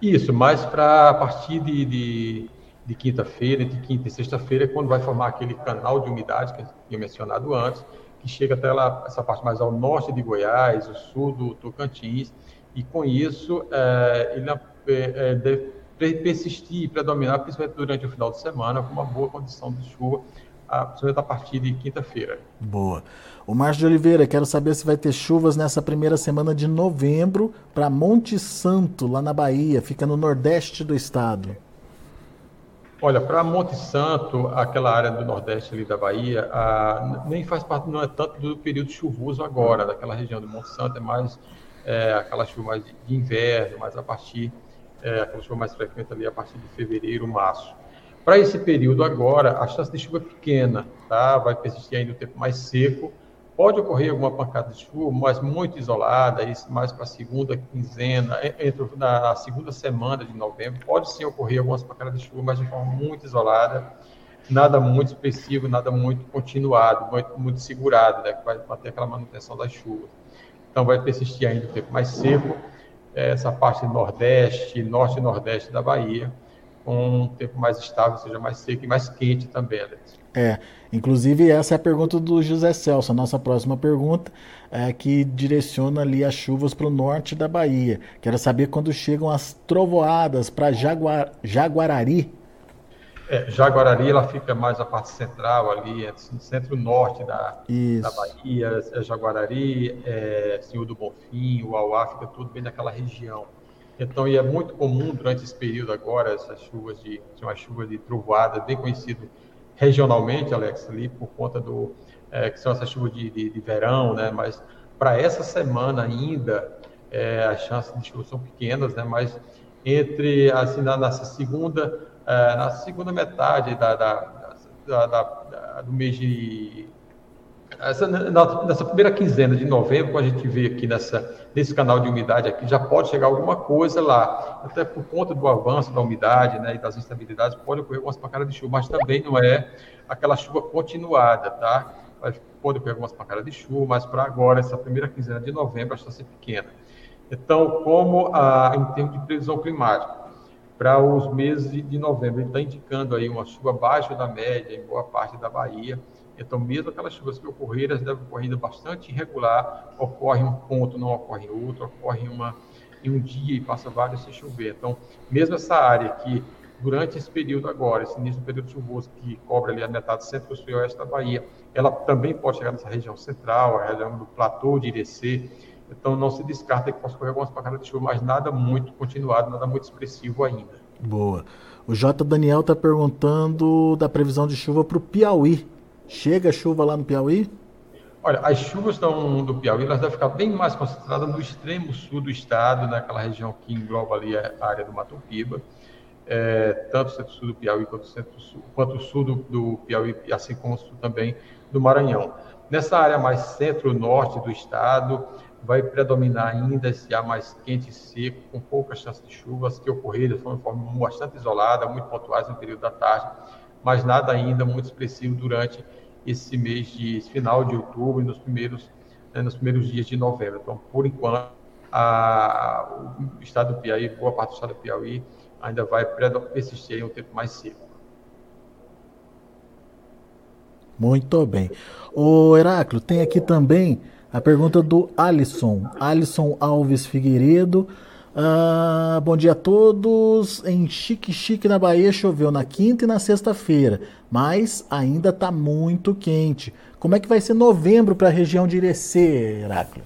Isso, 0.00 0.32
mais 0.32 0.64
para 0.64 1.10
a 1.10 1.14
partir 1.14 1.60
de, 1.60 1.84
de, 1.84 2.50
de 2.86 2.94
quinta-feira, 2.94 3.62
entre 3.62 3.80
quinta 3.80 4.08
e 4.08 4.10
sexta-feira, 4.10 4.66
quando 4.66 4.88
vai 4.88 5.00
formar 5.00 5.28
aquele 5.28 5.54
canal 5.54 6.00
de 6.00 6.10
umidade 6.10 6.54
que 6.54 6.62
eu 6.62 6.66
tinha 6.88 6.98
mencionado 6.98 7.54
antes, 7.54 7.84
que 8.20 8.28
chega 8.28 8.54
até 8.54 8.72
lá, 8.72 9.04
essa 9.06 9.22
parte 9.22 9.44
mais 9.44 9.60
ao 9.60 9.70
norte 9.70 10.12
de 10.12 10.22
Goiás, 10.22 10.88
o 10.88 10.94
sul 10.94 11.32
do 11.32 11.54
Tocantins, 11.54 12.32
e 12.74 12.82
com 12.82 13.04
isso 13.04 13.64
é, 13.70 14.34
ele 14.36 14.50
é, 14.50 14.60
é, 14.86 15.34
deve 15.34 15.72
persistir 15.98 16.84
e 16.84 16.88
predominar, 16.88 17.40
principalmente 17.40 17.76
durante 17.76 18.06
o 18.06 18.08
final 18.08 18.30
de 18.30 18.40
semana, 18.40 18.82
com 18.82 18.92
uma 18.92 19.04
boa 19.04 19.28
condição 19.28 19.70
de 19.72 19.86
chuva, 19.90 20.22
principalmente 20.78 21.18
a 21.18 21.22
partir 21.22 21.58
de 21.60 21.72
quinta-feira. 21.74 22.38
Boa. 22.60 23.02
O 23.46 23.54
Márcio 23.54 23.80
de 23.80 23.86
Oliveira, 23.86 24.26
quero 24.26 24.46
saber 24.46 24.74
se 24.74 24.86
vai 24.86 24.96
ter 24.96 25.12
chuvas 25.12 25.56
nessa 25.56 25.82
primeira 25.82 26.16
semana 26.16 26.54
de 26.54 26.68
novembro 26.68 27.52
para 27.74 27.90
Monte 27.90 28.38
Santo, 28.38 29.06
lá 29.06 29.20
na 29.20 29.32
Bahia, 29.32 29.82
fica 29.82 30.06
no 30.06 30.16
nordeste 30.16 30.84
do 30.84 30.94
estado. 30.94 31.56
Olha, 33.02 33.20
para 33.20 33.42
Monte 33.42 33.74
Santo, 33.76 34.48
aquela 34.48 34.94
área 34.94 35.10
do 35.10 35.24
nordeste 35.24 35.74
ali 35.74 35.86
da 35.86 35.96
Bahia, 35.96 36.50
a, 36.52 37.24
nem 37.26 37.42
faz 37.42 37.64
parte, 37.64 37.88
não 37.88 38.02
é 38.02 38.06
tanto 38.06 38.38
do 38.38 38.58
período 38.58 38.90
chuvoso 38.90 39.42
agora, 39.42 39.86
daquela 39.86 40.14
região 40.14 40.38
do 40.38 40.46
Monte 40.46 40.68
Santo, 40.68 40.98
é 40.98 41.00
mais 41.00 41.38
é, 41.84 42.12
aquela 42.12 42.44
chuva 42.44 42.68
mais 42.68 42.84
de, 42.84 42.94
de 43.06 43.14
inverno, 43.16 43.78
mais 43.78 43.96
a 43.96 44.02
partir, 44.02 44.52
é, 45.02 45.22
aquela 45.22 45.42
chuva 45.42 45.56
mais 45.56 45.74
frequente 45.74 46.12
ali 46.12 46.26
a 46.26 46.30
partir 46.30 46.58
de 46.58 46.68
fevereiro, 46.76 47.26
março. 47.26 47.74
Para 48.30 48.38
esse 48.38 48.60
período 48.60 49.02
agora, 49.02 49.58
a 49.58 49.66
chance 49.66 49.90
de 49.90 49.98
chuva 49.98 50.18
é 50.18 50.20
pequena, 50.20 50.86
tá? 51.08 51.36
vai 51.36 51.52
persistir 51.52 51.98
ainda 51.98 52.12
o 52.12 52.14
tempo 52.14 52.38
mais 52.38 52.58
seco, 52.58 53.12
Pode 53.56 53.80
ocorrer 53.80 54.12
alguma 54.12 54.30
pancada 54.30 54.70
de 54.70 54.84
chuva, 54.84 55.10
mas 55.10 55.40
muito 55.40 55.76
isolada, 55.76 56.44
isso 56.44 56.72
mais 56.72 56.92
para 56.92 57.02
a 57.02 57.06
segunda 57.06 57.56
quinzena, 57.56 58.38
entre, 58.60 58.88
na 58.96 59.34
segunda 59.34 59.72
semana 59.72 60.24
de 60.24 60.32
novembro, 60.32 60.86
pode 60.86 61.10
sim 61.10 61.24
ocorrer 61.24 61.58
algumas 61.58 61.82
pancadas 61.82 62.20
de 62.20 62.28
chuva, 62.28 62.40
mas 62.40 62.60
de 62.60 62.66
forma 62.68 62.84
muito 62.84 63.26
isolada, 63.26 63.92
nada 64.48 64.78
muito 64.78 65.08
expressivo, 65.08 65.66
nada 65.66 65.90
muito 65.90 66.24
continuado, 66.26 67.10
muito, 67.10 67.36
muito 67.36 67.58
segurado, 67.58 68.22
né, 68.22 68.38
vai 68.44 68.60
manter 68.64 68.90
aquela 68.90 69.08
manutenção 69.08 69.56
das 69.56 69.72
chuvas. 69.72 70.08
Então 70.70 70.84
vai 70.84 71.02
persistir 71.02 71.48
ainda 71.48 71.66
o 71.66 71.70
tempo 71.70 71.92
mais 71.92 72.06
seco, 72.06 72.56
essa 73.12 73.50
parte 73.50 73.84
nordeste, 73.86 74.84
norte 74.84 75.18
e 75.18 75.20
nordeste 75.20 75.72
da 75.72 75.82
Bahia, 75.82 76.32
com 76.84 77.22
um 77.22 77.28
tempo 77.28 77.58
mais 77.58 77.78
estável, 77.78 78.18
seja 78.18 78.38
mais 78.38 78.58
seco 78.58 78.84
e 78.84 78.88
mais 78.88 79.08
quente 79.08 79.46
também, 79.48 79.80
Alex. 79.80 80.18
É, 80.32 80.60
inclusive 80.92 81.50
essa 81.50 81.74
é 81.74 81.76
a 81.76 81.78
pergunta 81.78 82.20
do 82.20 82.40
José 82.40 82.72
Celso, 82.72 83.10
a 83.10 83.14
nossa 83.14 83.38
próxima 83.38 83.76
pergunta, 83.76 84.30
é, 84.70 84.92
que 84.92 85.24
direciona 85.24 86.02
ali 86.02 86.24
as 86.24 86.34
chuvas 86.34 86.72
para 86.72 86.86
o 86.86 86.90
norte 86.90 87.34
da 87.34 87.48
Bahia. 87.48 88.00
Quero 88.20 88.38
saber 88.38 88.68
quando 88.68 88.92
chegam 88.92 89.28
as 89.28 89.54
trovoadas 89.66 90.48
para 90.48 90.70
Jaguar, 90.70 91.32
Jaguarari. 91.42 92.32
É, 93.28 93.48
Jaguarari, 93.48 94.10
ela 94.10 94.26
fica 94.26 94.54
mais 94.54 94.80
a 94.80 94.84
parte 94.84 95.10
central 95.10 95.70
ali, 95.70 96.04
é, 96.04 96.12
no 96.32 96.40
centro-norte 96.40 97.24
da, 97.24 97.62
da 98.02 98.10
Bahia, 98.10 98.82
é 98.92 99.02
Jaguarari, 99.02 100.02
é, 100.04 100.58
Senhor 100.62 100.84
do 100.84 100.96
Bonfim, 100.96 101.62
o 101.62 101.76
Auá, 101.76 102.08
fica 102.08 102.26
tudo 102.26 102.50
bem 102.50 102.62
naquela 102.62 102.90
região. 102.90 103.46
Então, 104.00 104.26
e 104.26 104.38
é 104.38 104.42
muito 104.42 104.72
comum 104.74 105.14
durante 105.14 105.44
esse 105.44 105.54
período 105.54 105.92
agora, 105.92 106.32
essas 106.32 106.58
chuvas 106.62 107.02
de, 107.02 107.20
uma 107.42 107.54
chuva 107.54 107.86
de 107.86 107.98
trovoada, 107.98 108.58
bem 108.60 108.74
conhecido 108.74 109.28
regionalmente, 109.76 110.54
Alex, 110.54 110.88
ali 110.88 111.10
por 111.10 111.28
conta 111.28 111.60
do 111.60 111.94
é, 112.30 112.48
que 112.48 112.58
são 112.58 112.72
essas 112.72 112.88
chuvas 112.88 113.12
de, 113.12 113.28
de, 113.28 113.50
de 113.50 113.60
verão, 113.60 114.14
né? 114.14 114.30
Mas 114.30 114.62
para 114.98 115.20
essa 115.20 115.42
semana 115.42 116.04
ainda 116.04 116.78
é, 117.10 117.44
as 117.44 117.62
chances 117.64 117.92
de 118.00 118.08
chuva 118.08 118.24
são 118.24 118.38
pequenas, 118.38 118.94
né? 118.94 119.04
Mas 119.04 119.38
entre 119.84 120.50
assim 120.50 120.80
na, 120.80 120.96
nessa 120.96 121.26
segunda 121.26 122.08
é, 122.26 122.56
na 122.56 122.70
segunda 122.70 123.12
metade 123.12 123.74
da, 123.74 123.94
da, 123.96 124.56
da, 124.86 125.06
da, 125.06 125.82
do 125.82 125.92
mês 125.92 126.16
de 126.16 126.88
essa, 127.82 128.06
nessa 128.06 128.84
primeira 128.84 129.10
quinzena 129.10 129.56
de 129.56 129.64
novembro, 129.64 130.12
quando 130.12 130.26
a 130.26 130.28
gente 130.28 130.46
vê 130.46 130.66
aqui 130.66 130.86
nessa, 130.86 131.48
nesse 131.54 131.74
canal 131.74 131.98
de 131.98 132.08
umidade 132.08 132.46
aqui, 132.48 132.68
já 132.68 132.78
pode 132.78 133.08
chegar 133.08 133.26
alguma 133.26 133.56
coisa 133.56 134.02
lá. 134.02 134.60
Até 134.64 134.84
por 134.84 135.02
conta 135.04 135.34
do 135.34 135.48
avanço 135.48 135.90
da 135.92 136.00
umidade 136.00 136.58
né, 136.58 136.74
e 136.74 136.78
das 136.78 136.96
instabilidades, 136.96 137.56
pode 137.64 137.80
ocorrer 137.80 137.98
algumas 137.98 138.16
pancadas 138.16 138.48
de 138.48 138.54
chuva, 138.54 138.72
mas 138.72 138.88
também 138.88 139.22
não 139.22 139.38
é 139.38 139.70
aquela 140.08 140.36
chuva 140.36 140.60
continuada, 140.60 141.50
tá? 141.50 141.94
Pode 142.60 142.78
ocorrer 142.78 142.90
algumas 142.90 143.12
pancadas 143.12 143.44
de 143.44 143.52
chuva, 143.52 143.86
mas 143.86 144.04
para 144.04 144.24
agora, 144.24 144.60
essa 144.60 144.76
primeira 144.76 145.08
quinzena 145.08 145.40
de 145.40 145.50
novembro, 145.50 145.94
a 145.94 145.96
chance 145.96 146.20
é 146.20 146.24
pequena. 146.24 146.68
Então, 147.30 147.82
como 147.82 148.34
a, 148.34 148.72
em 148.76 148.84
termos 148.92 149.12
de 149.12 149.24
previsão 149.24 149.56
climática, 149.56 150.20
para 150.76 150.98
os 150.98 151.32
meses 151.32 151.70
de 151.70 151.98
novembro, 151.98 152.40
ele 152.40 152.48
está 152.48 152.60
indicando 152.60 153.14
aí 153.14 153.28
uma 153.28 153.44
chuva 153.46 153.70
abaixo 153.70 154.14
da 154.14 154.26
média 154.26 154.74
em 154.74 154.82
boa 154.86 155.04
parte 155.04 155.36
da 155.36 155.48
Bahia, 155.48 155.98
então, 156.40 156.58
mesmo 156.58 156.88
aquelas 156.88 157.12
chuvas 157.12 157.38
que 157.38 157.46
ocorreram, 157.46 157.94
elas 157.94 158.02
devem 158.04 158.22
ocorrer 158.22 158.56
bastante 158.56 159.12
irregular, 159.12 159.94
ocorre 159.98 160.42
um 160.42 160.52
ponto, 160.52 160.96
não 160.96 161.08
ocorre 161.08 161.50
outro, 161.50 161.84
ocorre 161.84 162.26
uma, 162.28 162.56
em 163.04 163.10
um 163.10 163.20
dia 163.20 163.56
e 163.56 163.60
passa 163.60 163.90
vários 163.90 164.22
sem 164.24 164.32
chover. 164.32 164.74
Então, 164.78 164.96
mesmo 165.30 165.54
essa 165.54 165.74
área 165.74 166.08
que, 166.08 166.42
durante 166.80 167.18
esse 167.18 167.30
período 167.30 167.68
agora, 167.68 168.04
esse 168.04 168.18
início 168.18 168.40
do 168.40 168.44
período 168.46 168.70
chuvoso, 168.70 169.10
que 169.16 169.36
cobre 169.46 169.72
ali 169.72 169.82
a 169.82 169.88
metade 169.88 170.24
centro-sul 170.24 170.64
e 170.70 170.74
oeste 170.74 170.96
da 170.96 171.04
Bahia, 171.04 171.46
ela 171.74 171.92
também 171.92 172.32
pode 172.32 172.56
chegar 172.56 172.72
nessa 172.72 172.88
região 172.88 173.18
central, 173.18 173.76
a 173.76 173.84
região 173.88 174.16
do 174.16 174.24
platô 174.24 174.78
de 174.78 174.88
Irecê. 174.88 175.50
Então, 175.90 176.16
não 176.16 176.30
se 176.30 176.42
descarta 176.42 176.90
que 176.90 176.98
possa 176.98 177.16
ocorrer 177.16 177.30
algumas 177.30 177.50
pancadas 177.50 177.80
de 177.82 177.88
chuva, 177.88 178.06
mas 178.06 178.22
nada 178.22 178.50
muito 178.50 178.94
continuado, 178.94 179.50
nada 179.50 179.66
muito 179.66 179.82
expressivo 179.82 180.42
ainda. 180.42 180.80
Boa. 180.98 181.44
O 181.86 181.94
J. 181.94 182.24
Daniel 182.24 182.60
está 182.60 182.74
perguntando 182.74 183.94
da 183.96 184.08
previsão 184.08 184.46
de 184.46 184.56
chuva 184.56 184.82
para 184.84 184.96
o 184.96 185.00
Piauí. 185.00 185.66
Chega 186.10 186.50
chuva 186.50 186.84
lá 186.84 186.96
no 186.96 187.04
Piauí? 187.04 187.48
Olha, 188.20 188.40
as 188.40 188.58
chuvas 188.58 188.98
do, 188.98 189.42
do 189.42 189.54
Piauí 189.54 189.84
elas 189.84 190.00
devem 190.00 190.10
ficar 190.10 190.28
bem 190.30 190.50
mais 190.50 190.74
concentradas 190.74 191.28
no 191.28 191.40
extremo 191.40 191.92
sul 191.94 192.20
do 192.20 192.28
estado, 192.28 192.88
naquela 192.88 193.20
região 193.20 193.54
que 193.60 193.72
engloba 193.72 194.16
ali 194.16 194.36
a 194.36 194.52
área 194.60 194.84
do 194.84 194.92
Mato 194.92 195.22
Piba, 195.28 195.62
é, 196.26 196.72
tanto 196.90 197.06
o 197.06 197.10
centro-sul 197.12 197.46
do 197.46 197.54
Piauí 197.54 197.86
quanto 197.86 198.02
o, 198.02 198.06
centro-sul, 198.08 198.60
quanto 198.74 198.98
sul 198.98 199.22
do, 199.22 199.34
do 199.36 199.76
Piauí, 199.86 200.16
assim 200.32 200.56
como 200.56 200.74
o 200.74 200.78
sul 200.78 200.94
também 201.00 201.36
do 201.70 201.80
Maranhão. 201.80 202.34
Nessa 202.68 202.98
área 202.98 203.16
mais 203.16 203.38
centro-norte 203.40 204.40
do 204.40 204.50
estado, 204.50 205.24
vai 205.62 205.80
predominar 205.80 206.48
ainda 206.48 206.88
esse 206.88 207.14
ar 207.14 207.22
mais 207.22 207.56
quente 207.64 207.90
e 207.90 207.92
seco, 207.92 208.40
com 208.50 208.58
poucas 208.58 208.98
chances 208.98 209.24
de 209.24 209.32
chuvas 209.32 209.78
que 209.78 209.88
ocorreram 209.88 210.36
de 210.36 210.42
forma 210.42 210.90
bastante 210.98 211.36
isolada, 211.36 211.86
muito 211.86 212.08
pontuais 212.08 212.48
no 212.48 212.56
período 212.56 212.80
da 212.80 212.90
tarde, 212.90 213.30
mas 213.82 214.04
nada 214.04 214.32
ainda 214.32 214.64
muito 214.64 214.86
expressivo 214.86 215.36
durante 215.36 215.84
esse 216.26 216.56
mês 216.56 216.88
de 216.88 217.18
esse 217.18 217.30
final 217.30 217.64
de 217.64 217.76
outubro 217.76 218.20
e 218.20 218.24
nos 218.24 218.38
primeiros, 218.38 218.90
né, 219.34 219.42
nos 219.42 219.54
primeiros 219.54 219.88
dias 219.88 220.06
de 220.06 220.16
novembro. 220.16 220.60
Então, 220.62 220.80
por 220.92 221.06
enquanto, 221.06 221.50
a, 221.92 222.88
o 223.38 223.42
estado 223.42 223.74
do 223.74 223.80
Piauí, 223.80 224.08
boa 224.08 224.32
parte 224.32 224.50
do 224.50 224.54
estado 224.54 224.74
do 224.74 224.76
Piauí, 224.76 225.22
ainda 225.60 225.84
vai 225.84 226.04
persistir 226.04 226.98
em 226.98 227.02
um 227.02 227.08
tempo 227.08 227.34
mais 227.34 227.50
seco. 227.50 227.90
Muito 230.98 231.46
bem. 231.46 231.70
O 232.12 232.56
Heráclito, 232.56 233.04
tem 233.04 233.22
aqui 233.22 233.40
também 233.40 234.00
a 234.32 234.40
pergunta 234.40 234.82
do 234.82 235.08
Alisson, 235.16 235.90
Alisson 235.98 236.56
Alves 236.60 237.06
Figueiredo. 237.06 237.88
Ah, 238.34 239.20
bom 239.24 239.36
dia 239.36 239.52
a 239.52 239.54
todos. 239.56 240.64
Em 240.64 240.88
Chique 240.88 241.32
Chique, 241.32 241.66
na 241.66 241.80
Bahia, 241.80 242.12
choveu 242.12 242.52
na 242.52 242.64
quinta 242.64 243.04
e 243.04 243.08
na 243.08 243.18
sexta-feira, 243.18 244.00
mas 244.30 244.86
ainda 244.88 245.30
está 245.30 245.50
muito 245.50 246.14
quente. 246.14 246.72
Como 247.00 247.16
é 247.16 247.20
que 247.20 247.28
vai 247.28 247.40
ser 247.40 247.54
novembro 247.54 248.14
para 248.14 248.28
a 248.28 248.30
região 248.30 248.68
de 248.68 248.76
Irecê, 248.76 249.62
Heráclio? 249.64 250.04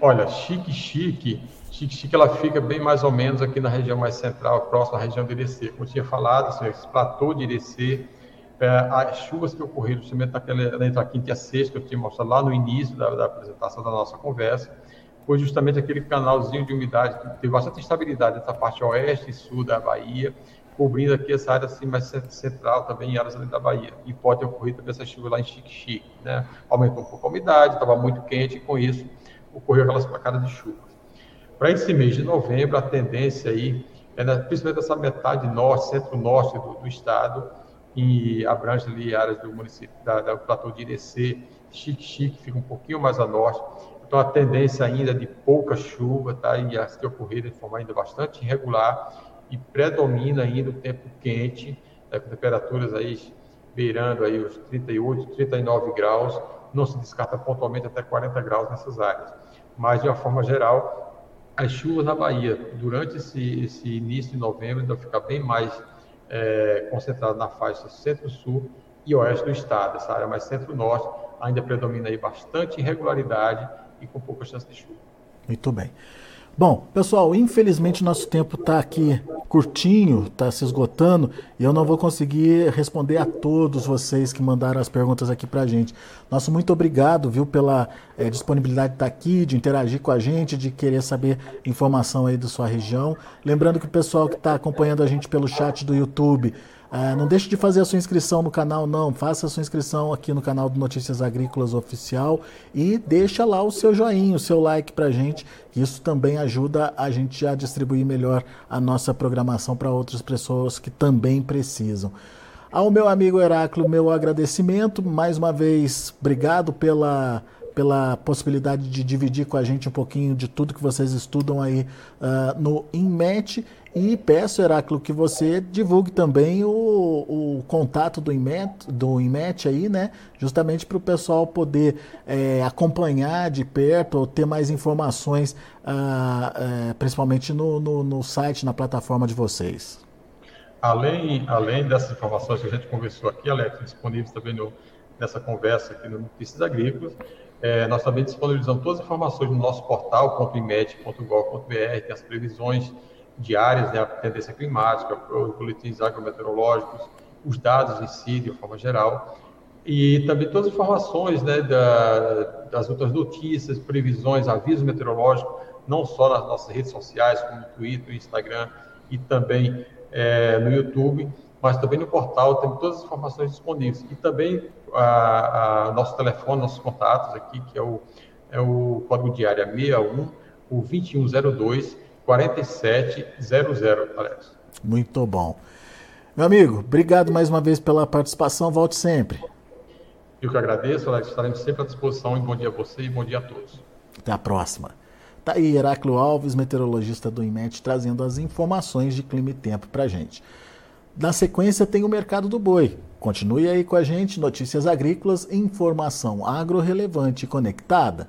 Olha, 0.00 0.28
Chique 0.28 0.72
Chique, 0.72 1.42
Chique 1.72 1.94
Chique, 1.94 2.14
ela 2.14 2.28
fica 2.36 2.60
bem 2.60 2.78
mais 2.78 3.02
ou 3.02 3.10
menos 3.10 3.42
aqui 3.42 3.58
na 3.58 3.68
região 3.68 3.98
mais 3.98 4.14
central, 4.14 4.66
próxima 4.66 4.98
à 4.98 5.00
região 5.00 5.26
de 5.26 5.32
Irecê. 5.32 5.68
Como 5.68 5.82
eu 5.82 5.88
tinha 5.88 6.04
falado, 6.04 6.48
assim, 6.48 6.66
esse 6.66 6.86
platô 6.88 7.34
de 7.34 7.42
Irecê, 7.42 8.06
é, 8.60 8.68
as 8.68 9.18
chuvas 9.22 9.52
que 9.52 9.62
ocorreram 9.62 10.00
justamente 10.00 10.30
naquela, 10.30 10.86
entre 10.86 11.00
a 11.00 11.04
quinta 11.04 11.30
e 11.30 11.32
a 11.32 11.36
sexta, 11.36 11.72
que 11.72 11.78
eu 11.78 11.88
tinha 11.88 11.98
mostrado 11.98 12.30
lá 12.30 12.40
no 12.40 12.52
início 12.52 12.94
da, 12.94 13.10
da 13.10 13.24
apresentação 13.24 13.82
da 13.82 13.90
nossa 13.90 14.16
conversa, 14.16 14.70
foi 15.26 15.38
justamente 15.38 15.78
aquele 15.78 16.02
canalzinho 16.02 16.64
de 16.64 16.72
umidade 16.72 17.18
que 17.18 17.40
teve 17.40 17.52
bastante 17.52 17.80
instabilidade 17.80 18.38
nessa 18.38 18.54
parte 18.54 18.82
oeste 18.84 19.30
e 19.30 19.32
sul 19.32 19.64
da 19.64 19.80
Bahia, 19.80 20.32
cobrindo 20.76 21.14
aqui 21.14 21.32
essa 21.32 21.52
área 21.52 21.66
assim 21.66 21.86
mais 21.86 22.04
central 22.28 22.84
também 22.84 23.14
em 23.14 23.18
áreas 23.18 23.34
ali 23.34 23.46
da 23.46 23.58
Bahia. 23.58 23.92
E 24.04 24.14
pode 24.14 24.44
ocorrer 24.44 24.74
também 24.74 24.90
essa 24.90 25.04
chuva 25.04 25.30
lá 25.30 25.40
em 25.40 25.44
Chique-Chique, 25.44 26.10
né? 26.22 26.46
Aumentou 26.68 27.02
um 27.02 27.06
pouco 27.06 27.26
a 27.26 27.30
umidade, 27.30 27.74
estava 27.74 27.96
muito 27.96 28.22
quente 28.22 28.58
e 28.58 28.60
com 28.60 28.78
isso 28.78 29.04
ocorreu 29.52 29.84
aquelas 29.84 30.04
placadas 30.04 30.42
de 30.42 30.50
chuva. 30.50 30.86
Para 31.58 31.70
esse 31.70 31.92
mês 31.94 32.14
de 32.14 32.22
novembro, 32.22 32.76
a 32.76 32.82
tendência 32.82 33.50
aí 33.50 33.84
é 34.16 34.22
né, 34.22 34.36
principalmente 34.36 34.78
essa 34.78 34.94
metade 34.94 35.46
norte, 35.46 35.88
centro-norte 35.88 36.58
do, 36.58 36.74
do, 36.74 36.86
estado, 36.86 37.50
e 37.94 38.46
abrange 38.46 38.86
ali 38.86 39.14
áreas 39.14 39.40
do 39.40 39.50
município, 39.52 39.94
da, 40.04 40.20
da 40.20 40.36
platô 40.36 40.70
de 40.70 40.82
Irecê, 40.82 41.38
Chique-Chique, 41.70 42.38
fica 42.42 42.58
um 42.58 42.62
pouquinho 42.62 43.00
mais 43.00 43.18
a 43.18 43.26
norte, 43.26 43.62
então, 44.06 44.20
a 44.20 44.24
tendência 44.24 44.86
ainda 44.86 45.12
de 45.12 45.26
pouca 45.26 45.74
chuva, 45.74 46.32
tá? 46.32 46.56
E 46.56 46.78
as 46.78 46.96
que 46.96 47.04
ocorreram 47.04 47.50
de 47.50 47.56
forma 47.56 47.78
ainda 47.78 47.92
bastante 47.92 48.44
irregular 48.44 49.34
e 49.50 49.58
predomina 49.58 50.44
ainda 50.44 50.70
o 50.70 50.74
tempo 50.74 51.08
quente, 51.20 51.76
né? 52.10 52.20
com 52.20 52.30
temperaturas 52.30 52.94
aí 52.94 53.18
beirando 53.74 54.24
aí 54.24 54.38
os 54.38 54.56
38, 54.56 55.34
39 55.34 55.92
graus, 55.92 56.40
não 56.72 56.86
se 56.86 56.96
descarta 56.98 57.36
pontualmente 57.36 57.86
até 57.86 58.00
40 58.00 58.40
graus 58.42 58.70
nessas 58.70 58.98
áreas. 59.00 59.32
Mas, 59.76 60.00
de 60.02 60.08
uma 60.08 60.14
forma 60.14 60.42
geral, 60.44 61.26
as 61.56 61.72
chuvas 61.72 62.04
na 62.04 62.14
Bahia, 62.14 62.56
durante 62.74 63.16
esse, 63.16 63.64
esse 63.64 63.88
início 63.96 64.32
de 64.32 64.38
novembro, 64.38 64.82
ainda 64.82 64.96
ficar 64.96 65.20
bem 65.20 65.40
mais 65.40 65.82
é, 66.30 66.90
na 67.36 67.48
faixa 67.48 67.88
centro-sul 67.88 68.70
e 69.04 69.14
oeste 69.14 69.44
do 69.44 69.50
estado. 69.50 69.96
Essa 69.96 70.12
área 70.12 70.26
mais 70.26 70.44
centro-norte 70.44 71.08
ainda 71.40 71.60
predomina 71.60 72.08
aí 72.08 72.16
bastante 72.16 72.80
irregularidade 72.80 73.68
e 74.00 74.06
com 74.06 74.20
pouca 74.20 74.44
chance 74.44 74.66
de 74.66 74.74
chuva. 74.74 74.94
Muito 75.46 75.72
bem. 75.72 75.90
Bom, 76.58 76.86
pessoal, 76.94 77.34
infelizmente 77.34 78.02
nosso 78.02 78.26
tempo 78.28 78.58
está 78.58 78.78
aqui 78.78 79.20
curtinho, 79.46 80.24
está 80.26 80.50
se 80.50 80.64
esgotando 80.64 81.30
e 81.58 81.64
eu 81.64 81.70
não 81.70 81.84
vou 81.84 81.98
conseguir 81.98 82.70
responder 82.70 83.18
a 83.18 83.26
todos 83.26 83.86
vocês 83.86 84.32
que 84.32 84.42
mandaram 84.42 84.80
as 84.80 84.88
perguntas 84.88 85.28
aqui 85.28 85.46
para 85.46 85.60
a 85.60 85.66
gente. 85.66 85.94
Nosso 86.30 86.50
muito 86.50 86.72
obrigado, 86.72 87.28
viu, 87.28 87.44
pela 87.44 87.90
é, 88.16 88.30
disponibilidade 88.30 88.88
de 88.88 88.94
estar 88.94 89.04
tá 89.04 89.14
aqui, 89.14 89.44
de 89.44 89.54
interagir 89.54 90.00
com 90.00 90.10
a 90.10 90.18
gente, 90.18 90.56
de 90.56 90.70
querer 90.70 91.02
saber 91.02 91.38
informação 91.64 92.24
aí 92.24 92.38
da 92.38 92.48
sua 92.48 92.66
região. 92.66 93.14
Lembrando 93.44 93.78
que 93.78 93.86
o 93.86 93.90
pessoal 93.90 94.26
que 94.26 94.36
está 94.36 94.54
acompanhando 94.54 95.02
a 95.02 95.06
gente 95.06 95.28
pelo 95.28 95.46
chat 95.46 95.84
do 95.84 95.94
YouTube 95.94 96.54
ah, 96.90 97.16
não 97.16 97.26
deixe 97.26 97.48
de 97.48 97.56
fazer 97.56 97.80
a 97.80 97.84
sua 97.84 97.98
inscrição 97.98 98.42
no 98.42 98.50
canal, 98.50 98.86
não. 98.86 99.12
Faça 99.12 99.46
a 99.46 99.48
sua 99.48 99.60
inscrição 99.60 100.12
aqui 100.12 100.32
no 100.32 100.40
canal 100.40 100.68
do 100.68 100.78
Notícias 100.78 101.20
Agrícolas 101.20 101.74
Oficial 101.74 102.40
e 102.74 102.96
deixa 102.98 103.44
lá 103.44 103.62
o 103.62 103.70
seu 103.70 103.92
joinha, 103.94 104.36
o 104.36 104.38
seu 104.38 104.60
like 104.60 104.92
pra 104.92 105.10
gente. 105.10 105.44
Isso 105.74 106.00
também 106.00 106.38
ajuda 106.38 106.94
a 106.96 107.10
gente 107.10 107.46
a 107.46 107.54
distribuir 107.54 108.06
melhor 108.06 108.44
a 108.70 108.80
nossa 108.80 109.12
programação 109.12 109.76
para 109.76 109.90
outras 109.90 110.22
pessoas 110.22 110.78
que 110.78 110.90
também 110.90 111.42
precisam. 111.42 112.12
Ao 112.70 112.90
meu 112.90 113.08
amigo 113.08 113.40
Heráclio, 113.40 113.88
meu 113.88 114.10
agradecimento. 114.10 115.02
Mais 115.02 115.38
uma 115.38 115.52
vez, 115.52 116.14
obrigado 116.20 116.72
pela 116.72 117.42
pela 117.76 118.16
possibilidade 118.16 118.88
de 118.88 119.04
dividir 119.04 119.44
com 119.44 119.58
a 119.58 119.62
gente 119.62 119.86
um 119.86 119.92
pouquinho 119.92 120.34
de 120.34 120.48
tudo 120.48 120.72
que 120.72 120.82
vocês 120.82 121.12
estudam 121.12 121.60
aí 121.60 121.86
uh, 122.18 122.58
no 122.58 122.86
INMET. 122.90 123.66
E 123.98 124.14
peço, 124.14 124.60
Heráclito, 124.60 125.00
que 125.00 125.10
você 125.10 125.58
divulgue 125.58 126.10
também 126.10 126.62
o, 126.62 126.68
o 126.68 127.64
contato 127.66 128.20
do 128.20 128.30
IMET, 128.30 128.92
do 128.92 129.18
IMET 129.18 129.66
aí, 129.66 129.88
né? 129.88 130.10
Justamente 130.36 130.84
para 130.84 130.98
o 130.98 131.00
pessoal 131.00 131.46
poder 131.46 131.96
é, 132.26 132.62
acompanhar 132.62 133.50
de 133.50 133.64
perto 133.64 134.18
ou 134.18 134.26
ter 134.26 134.44
mais 134.44 134.68
informações, 134.68 135.56
ah, 135.82 136.52
é, 136.90 136.92
principalmente 136.92 137.54
no, 137.54 137.80
no, 137.80 138.04
no, 138.04 138.22
site, 138.22 138.66
na 138.66 138.74
plataforma 138.74 139.26
de 139.26 139.32
vocês. 139.32 140.04
Além, 140.82 141.46
além 141.48 141.88
dessas 141.88 142.10
informações 142.10 142.60
que 142.60 142.66
a 142.66 142.70
gente 142.72 142.88
conversou 142.88 143.30
aqui, 143.30 143.48
Alex, 143.48 143.78
disponíveis 143.80 144.30
também 144.30 144.52
no, 144.52 144.74
nessa 145.18 145.40
conversa 145.40 145.94
aqui 145.94 146.06
no 146.06 146.18
Notícias 146.18 146.60
Agrícolas, 146.60 147.16
é, 147.62 147.88
nós 147.88 148.02
também 148.02 148.24
disponibilizamos 148.24 148.82
todas 148.82 149.00
as 149.00 149.06
informações 149.06 149.50
no 149.50 149.56
nosso 149.56 149.82
portal, 149.84 150.52
.imet.gov.br, 150.54 151.66
tem 151.70 152.12
as 152.12 152.20
previsões 152.20 152.92
diárias, 153.38 153.92
né, 153.92 154.00
a 154.00 154.06
tendência 154.06 154.52
climática, 154.52 155.14
os 155.32 155.54
boletins 155.56 156.00
agrometeorológicos, 156.00 157.08
os 157.44 157.58
dados 157.58 158.00
em 158.00 158.06
si, 158.06 158.40
de 158.40 158.50
forma 158.52 158.76
geral, 158.78 159.38
e 159.84 160.24
também 160.26 160.48
todas 160.48 160.66
as 160.66 160.72
informações 160.72 161.42
né, 161.42 161.62
da, 161.62 162.66
das 162.72 162.90
outras 162.90 163.12
notícias, 163.12 163.78
previsões, 163.78 164.48
avisos 164.48 164.82
meteorológicos, 164.82 165.54
não 165.86 166.04
só 166.04 166.28
nas 166.28 166.46
nossas 166.48 166.74
redes 166.74 166.90
sociais, 166.90 167.40
como 167.42 167.62
Twitter, 167.76 168.14
Instagram 168.14 168.68
e 169.08 169.16
também 169.16 169.86
é, 170.10 170.58
no 170.58 170.72
YouTube, 170.72 171.32
mas 171.62 171.76
também 171.78 171.98
no 171.98 172.06
portal, 172.06 172.56
tem 172.56 172.70
todas 172.76 172.98
as 172.98 173.04
informações 173.04 173.52
disponíveis. 173.52 174.04
E 174.10 174.16
também 174.16 174.68
a, 174.92 175.88
a 175.88 175.92
nosso 175.92 176.16
telefone, 176.16 176.62
nossos 176.62 176.80
contatos 176.80 177.34
aqui, 177.36 177.60
que 177.60 177.78
é 177.78 177.82
o, 177.82 178.00
é 178.50 178.60
o 178.60 179.04
código 179.08 179.32
de 179.32 179.46
área 179.46 179.66
61, 179.66 180.28
o 180.68 180.80
2102 180.80 181.96
4700, 182.26 183.82
Alex. 184.16 184.52
Muito 184.82 185.24
bom. 185.26 185.56
Meu 186.36 186.44
amigo, 186.44 186.80
obrigado 186.80 187.32
mais 187.32 187.48
uma 187.48 187.60
vez 187.60 187.80
pela 187.80 188.06
participação. 188.06 188.70
Volte 188.70 188.96
sempre. 188.96 189.40
Eu 190.42 190.50
que 190.50 190.58
agradeço, 190.58 191.08
Alex. 191.08 191.28
Estaremos 191.28 191.60
sempre 191.60 191.82
à 191.82 191.86
disposição. 191.86 192.36
E 192.36 192.40
bom 192.40 192.54
dia 192.54 192.68
a 192.68 192.70
você 192.70 193.02
e 193.02 193.08
bom 193.08 193.24
dia 193.24 193.38
a 193.38 193.40
todos. 193.40 193.80
Até 194.18 194.32
a 194.32 194.38
próxima. 194.38 194.90
Tá 195.44 195.52
aí 195.52 195.76
Heráclio 195.76 196.18
Alves, 196.18 196.54
meteorologista 196.54 197.30
do 197.30 197.42
IMET, 197.42 197.80
trazendo 197.80 198.24
as 198.24 198.36
informações 198.36 199.14
de 199.14 199.22
clima 199.22 199.50
e 199.50 199.54
tempo 199.54 199.86
para 199.86 200.08
gente. 200.08 200.42
Na 201.16 201.32
sequência 201.32 201.86
tem 201.86 202.02
o 202.04 202.08
mercado 202.08 202.48
do 202.48 202.58
boi. 202.58 202.98
Continue 203.20 203.68
aí 203.68 203.84
com 203.84 203.96
a 203.96 204.02
gente, 204.02 204.38
notícias 204.38 204.86
agrícolas, 204.86 205.48
informação 205.50 206.44
agro 206.44 206.80
relevante 206.80 207.44
e 207.44 207.48
conectada. 207.48 208.28